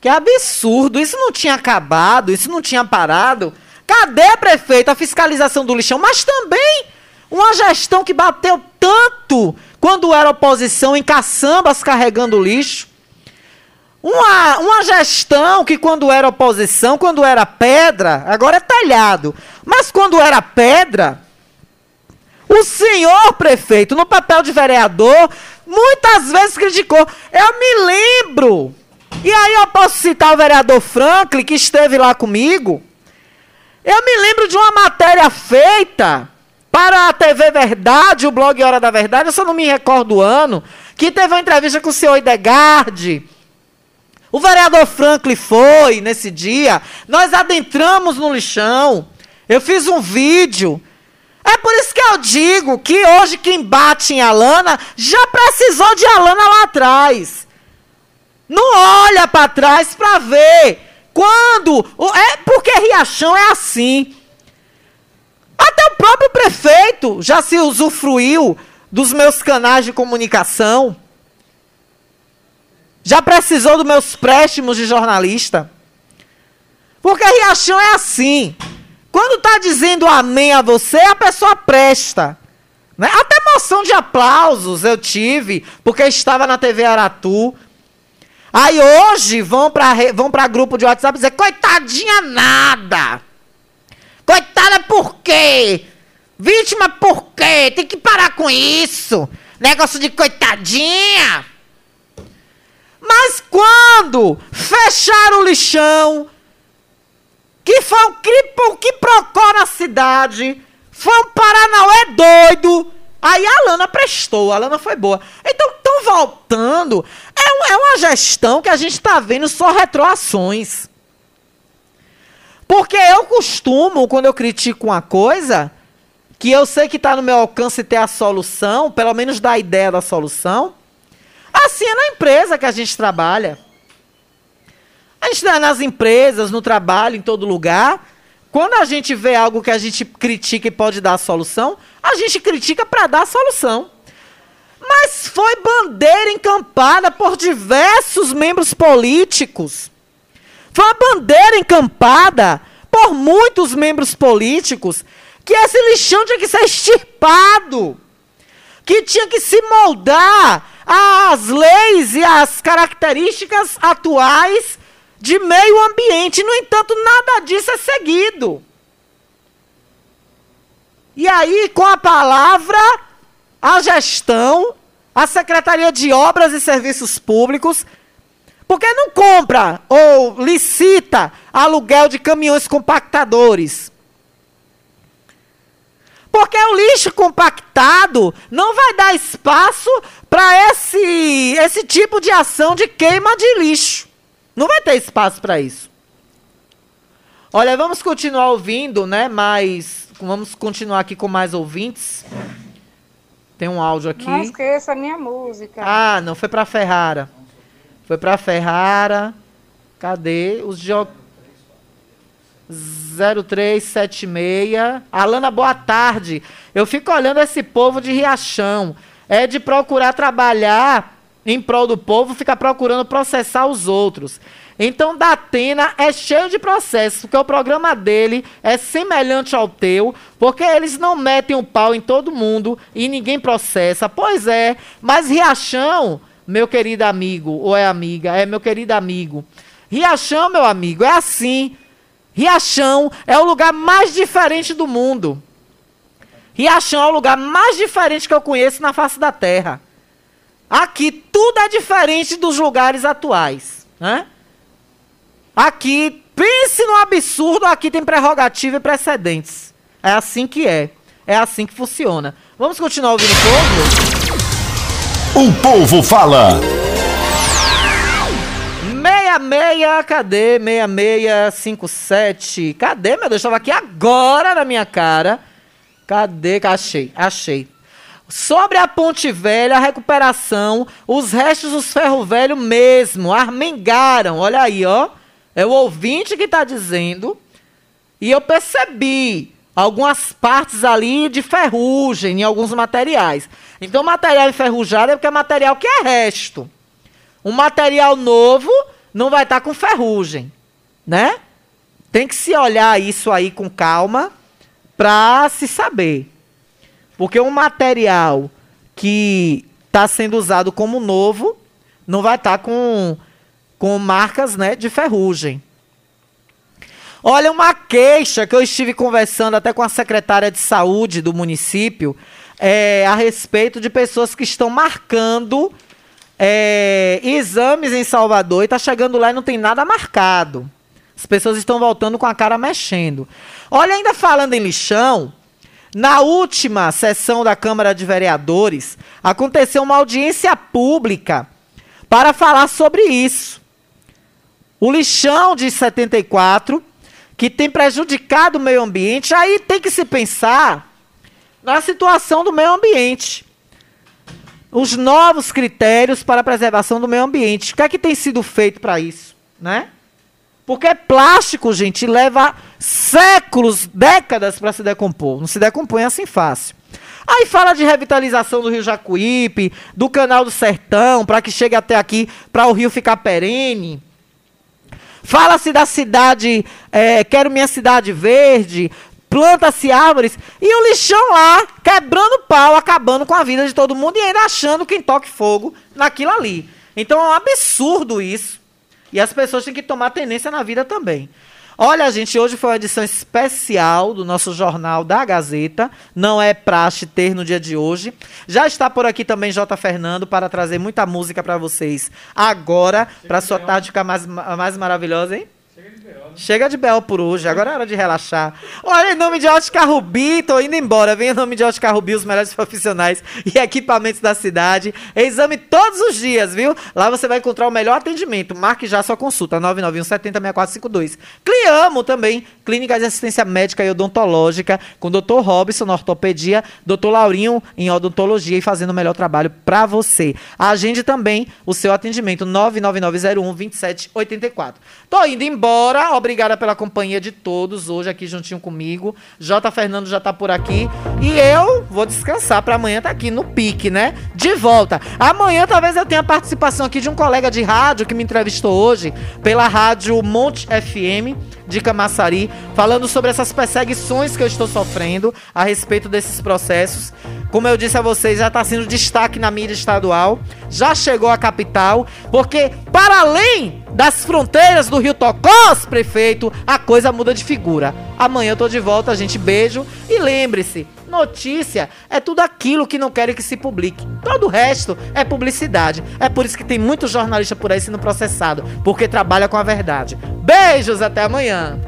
[0.00, 3.52] Que absurdo, isso não tinha acabado, isso não tinha parado.
[3.86, 5.98] Cadê, prefeito, a fiscalização do lixão?
[5.98, 6.84] Mas também
[7.30, 12.88] uma gestão que bateu tanto quando era oposição em caçambas carregando lixo.
[14.02, 19.34] Uma, uma gestão que quando era oposição, quando era pedra, agora é talhado.
[19.64, 21.20] Mas quando era pedra,
[22.48, 25.28] o senhor prefeito, no papel de vereador,
[25.66, 27.06] muitas vezes criticou.
[27.32, 28.74] Eu me lembro
[29.24, 32.82] e aí eu posso citar o vereador Franklin, que esteve lá comigo.
[33.84, 36.28] Eu me lembro de uma matéria feita
[36.70, 40.20] para a TV Verdade, o blog Hora da Verdade, eu só não me recordo o
[40.20, 40.62] ano,
[40.96, 43.28] que teve uma entrevista com o senhor Idegarde.
[44.30, 46.82] O vereador Franklin foi nesse dia.
[47.08, 49.08] Nós adentramos no lixão.
[49.48, 50.80] Eu fiz um vídeo.
[51.44, 56.04] É por isso que eu digo que hoje quem bate em Alana já precisou de
[56.04, 57.46] Alana lá atrás.
[58.48, 60.80] Não olha para trás para ver.
[61.14, 61.86] Quando.
[62.14, 64.14] É porque Riachão é assim.
[65.58, 68.56] Até o próprio prefeito já se usufruiu
[68.90, 70.96] dos meus canais de comunicação.
[73.02, 75.70] Já precisou dos meus préstimos de jornalista.
[77.00, 78.56] Porque Riachão é assim.
[79.12, 82.36] Quando está dizendo amém a você, a pessoa presta.
[82.98, 83.08] Né?
[83.12, 87.54] Até moção de aplausos eu tive, porque estava na TV Aratu.
[88.52, 93.20] Aí hoje vão para vão grupo de WhatsApp dizer, coitadinha nada.
[94.26, 95.86] Coitada por quê?
[96.38, 97.70] Vítima por quê?
[97.74, 99.28] Tem que parar com isso.
[99.58, 101.46] Negócio de coitadinha.
[103.00, 106.28] Mas quando fecharam o lixão,
[107.64, 114.52] que foi um que procura na cidade, foi um Paranauê doido, Aí a Lana prestou,
[114.52, 115.20] a Lana foi boa.
[115.44, 117.04] Então, estão voltando.
[117.34, 120.88] É, é uma gestão que a gente está vendo só retroações.
[122.66, 125.70] Porque eu costumo, quando eu critico uma coisa,
[126.38, 129.58] que eu sei que está no meu alcance ter a solução, pelo menos dar a
[129.58, 130.74] ideia da solução,
[131.52, 133.58] assim é na empresa que a gente trabalha.
[135.20, 138.06] A gente está nas empresas, no trabalho, em todo lugar.
[138.52, 142.14] Quando a gente vê algo que a gente critica e pode dar a solução, a
[142.14, 143.90] gente critica para dar a solução.
[144.80, 149.90] Mas foi bandeira encampada por diversos membros políticos.
[150.76, 155.02] Foi uma bandeira encampada por muitos membros políticos
[155.42, 157.98] que esse lixão tinha que ser extirpado.
[158.84, 164.78] Que tinha que se moldar às leis e às características atuais
[165.18, 166.42] de meio ambiente.
[166.42, 168.62] No entanto, nada disso é seguido.
[171.16, 173.00] E aí, com a palavra,
[173.62, 174.74] a gestão,
[175.14, 177.86] a Secretaria de Obras e Serviços Públicos,
[178.66, 183.92] porque não compra ou licita aluguel de caminhões compactadores.
[186.30, 189.88] Porque o lixo compactado não vai dar espaço
[190.28, 194.08] para esse, esse tipo de ação de queima de lixo.
[194.54, 195.90] Não vai ter espaço para isso.
[197.52, 199.28] Olha, vamos continuar ouvindo, né?
[199.28, 202.24] Mas vamos continuar aqui com mais ouvintes.
[203.56, 204.26] Tem um áudio aqui.
[204.26, 205.80] Não esqueça a minha música.
[205.82, 207.30] Ah, não, foi para Ferrara.
[208.06, 209.34] Foi para Ferrara.
[209.98, 211.26] Cadê os jogos?
[212.68, 215.02] 0376.
[215.10, 216.42] Alana, boa tarde.
[216.74, 218.94] Eu fico olhando esse povo de Riachão.
[219.28, 224.40] É de procurar trabalhar em prol do povo, fica procurando processar os outros.
[224.78, 230.62] Então, Datena é cheio de processos, porque o programa dele é semelhante ao teu, porque
[230.62, 234.08] eles não metem o um pau em todo mundo e ninguém processa.
[234.08, 239.44] Pois é, mas Riachão, meu querido amigo, ou é amiga, é meu querido amigo.
[239.90, 241.76] Riachão, meu amigo, é assim.
[242.32, 245.42] Riachão é o lugar mais diferente do mundo.
[246.54, 249.80] Riachão é o lugar mais diferente que eu conheço na face da terra.
[250.68, 254.26] Aqui tudo é diferente dos lugares atuais, né?
[255.54, 259.72] Aqui, pense no absurdo, aqui tem prerrogativa e precedentes.
[260.02, 260.90] É assim que é.
[261.26, 262.36] É assim que funciona.
[262.58, 264.25] Vamos continuar ouvindo o povo?
[265.38, 266.58] O povo fala.
[269.36, 270.58] 66, cadê?
[270.58, 272.74] 6657.
[272.78, 273.40] Cadê, meu Deus?
[273.40, 275.40] Estava aqui agora na minha cara.
[276.06, 276.58] Cadê?
[276.64, 277.68] Achei, achei.
[278.26, 284.38] Sobre a Ponte Velha, a recuperação, os restos dos ferro velho mesmo, armengaram.
[284.38, 285.10] Olha aí, ó.
[285.54, 287.36] É o ouvinte que está dizendo.
[288.18, 293.46] E eu percebi algumas partes ali de ferrugem em alguns materiais.
[293.80, 296.70] Então, material enferrujado é porque é material que é resto.
[297.44, 298.70] Um material novo
[299.12, 300.50] não vai estar tá com ferrugem,
[301.06, 301.36] né?
[302.10, 304.32] Tem que se olhar isso aí com calma
[304.96, 306.30] para se saber.
[307.16, 308.50] Porque um material
[308.94, 311.56] que está sendo usado como novo
[312.06, 313.16] não vai estar tá com,
[313.78, 315.62] com marcas né, de ferrugem.
[317.22, 322.16] Olha, uma queixa que eu estive conversando até com a secretária de saúde do município
[322.58, 325.72] é, a respeito de pessoas que estão marcando
[326.38, 330.70] é, exames em Salvador e está chegando lá e não tem nada marcado.
[331.16, 333.26] As pessoas estão voltando com a cara mexendo.
[333.70, 335.32] Olha, ainda falando em lixão,
[335.94, 341.48] na última sessão da Câmara de Vereadores, aconteceu uma audiência pública
[342.08, 343.62] para falar sobre isso.
[344.78, 346.84] O lixão de 74,
[347.34, 350.85] que tem prejudicado o meio ambiente, aí tem que se pensar
[351.66, 353.44] na situação do meio ambiente.
[354.70, 357.72] Os novos critérios para a preservação do meio ambiente.
[357.72, 359.88] O que é que tem sido feito para isso, né?
[360.64, 365.40] Porque plástico, gente, leva séculos, décadas para se decompor.
[365.40, 366.76] Não se decompõe assim fácil.
[367.26, 371.96] Aí fala de revitalização do Rio Jacuípe, do Canal do Sertão, para que chegue até
[371.96, 374.00] aqui, para o rio ficar perene.
[375.26, 378.92] Fala-se da cidade, é, quero minha cidade verde,
[379.28, 384.16] planta-se árvores, e o lixão lá, quebrando pau, acabando com a vida de todo mundo
[384.16, 386.68] e ainda achando quem toque fogo naquilo ali.
[386.96, 388.60] Então é um absurdo isso.
[389.12, 391.28] E as pessoas têm que tomar tendência na vida também.
[391.78, 395.90] Olha, gente, hoje foi uma edição especial do nosso jornal da Gazeta.
[396.14, 398.14] Não é praxe ter no dia de hoje.
[398.48, 399.76] Já está por aqui também J.
[399.76, 405.36] Fernando para trazer muita música para vocês agora, para sua tarde ficar mais, mais maravilhosa,
[405.36, 405.46] hein?
[405.74, 406.00] Chega de
[406.78, 408.54] Bel por hoje, agora é hora de relaxar.
[408.84, 411.16] Olha, em nome de Ótica Rubi, tô indo embora.
[411.16, 414.94] Vem em nome de Ótica Rubi, os melhores profissionais e equipamentos da cidade.
[415.14, 416.74] Exame todos os dias, viu?
[416.94, 418.54] Lá você vai encontrar o melhor atendimento.
[418.54, 421.18] Marque já sua consulta, 991 70 6452.
[421.44, 425.40] Cliamo também, Clínica de Assistência Médica e Odontológica, com o Dr.
[425.40, 427.08] Robson na ortopedia, Dr.
[427.08, 430.34] Laurinho em odontologia e fazendo o melhor trabalho para você.
[430.58, 434.80] Agende também o seu atendimento, 99901 2784.
[435.08, 439.14] Tô indo embora, obrigada pela companhia de todos hoje aqui juntinho comigo.
[439.38, 439.70] J.
[439.70, 440.90] Fernando já tá por aqui.
[441.22, 444.12] E eu vou descansar para amanhã tá aqui no pique, né?
[444.34, 445.00] De volta.
[445.20, 449.14] Amanhã talvez eu tenha participação aqui de um colega de rádio que me entrevistou hoje
[449.40, 455.64] pela rádio Monte FM de Camaçari, falando sobre essas perseguições que eu estou sofrendo a
[455.64, 457.12] respeito desses processos.
[457.50, 460.38] Como eu disse a vocês, já está sendo destaque na mídia estadual,
[460.68, 467.12] já chegou à capital, porque para além das fronteiras do Rio Tocós, prefeito, a coisa
[467.12, 467.94] muda de figura.
[468.18, 469.38] Amanhã eu tô de volta, gente.
[469.38, 474.06] Beijo e lembre-se, notícia é tudo aquilo que não querem que se publique.
[474.22, 476.02] Todo o resto é publicidade.
[476.18, 479.62] É por isso que tem muito jornalista por aí sendo processado, porque trabalha com a
[479.62, 480.16] verdade.
[480.16, 481.78] Beijos, até amanhã.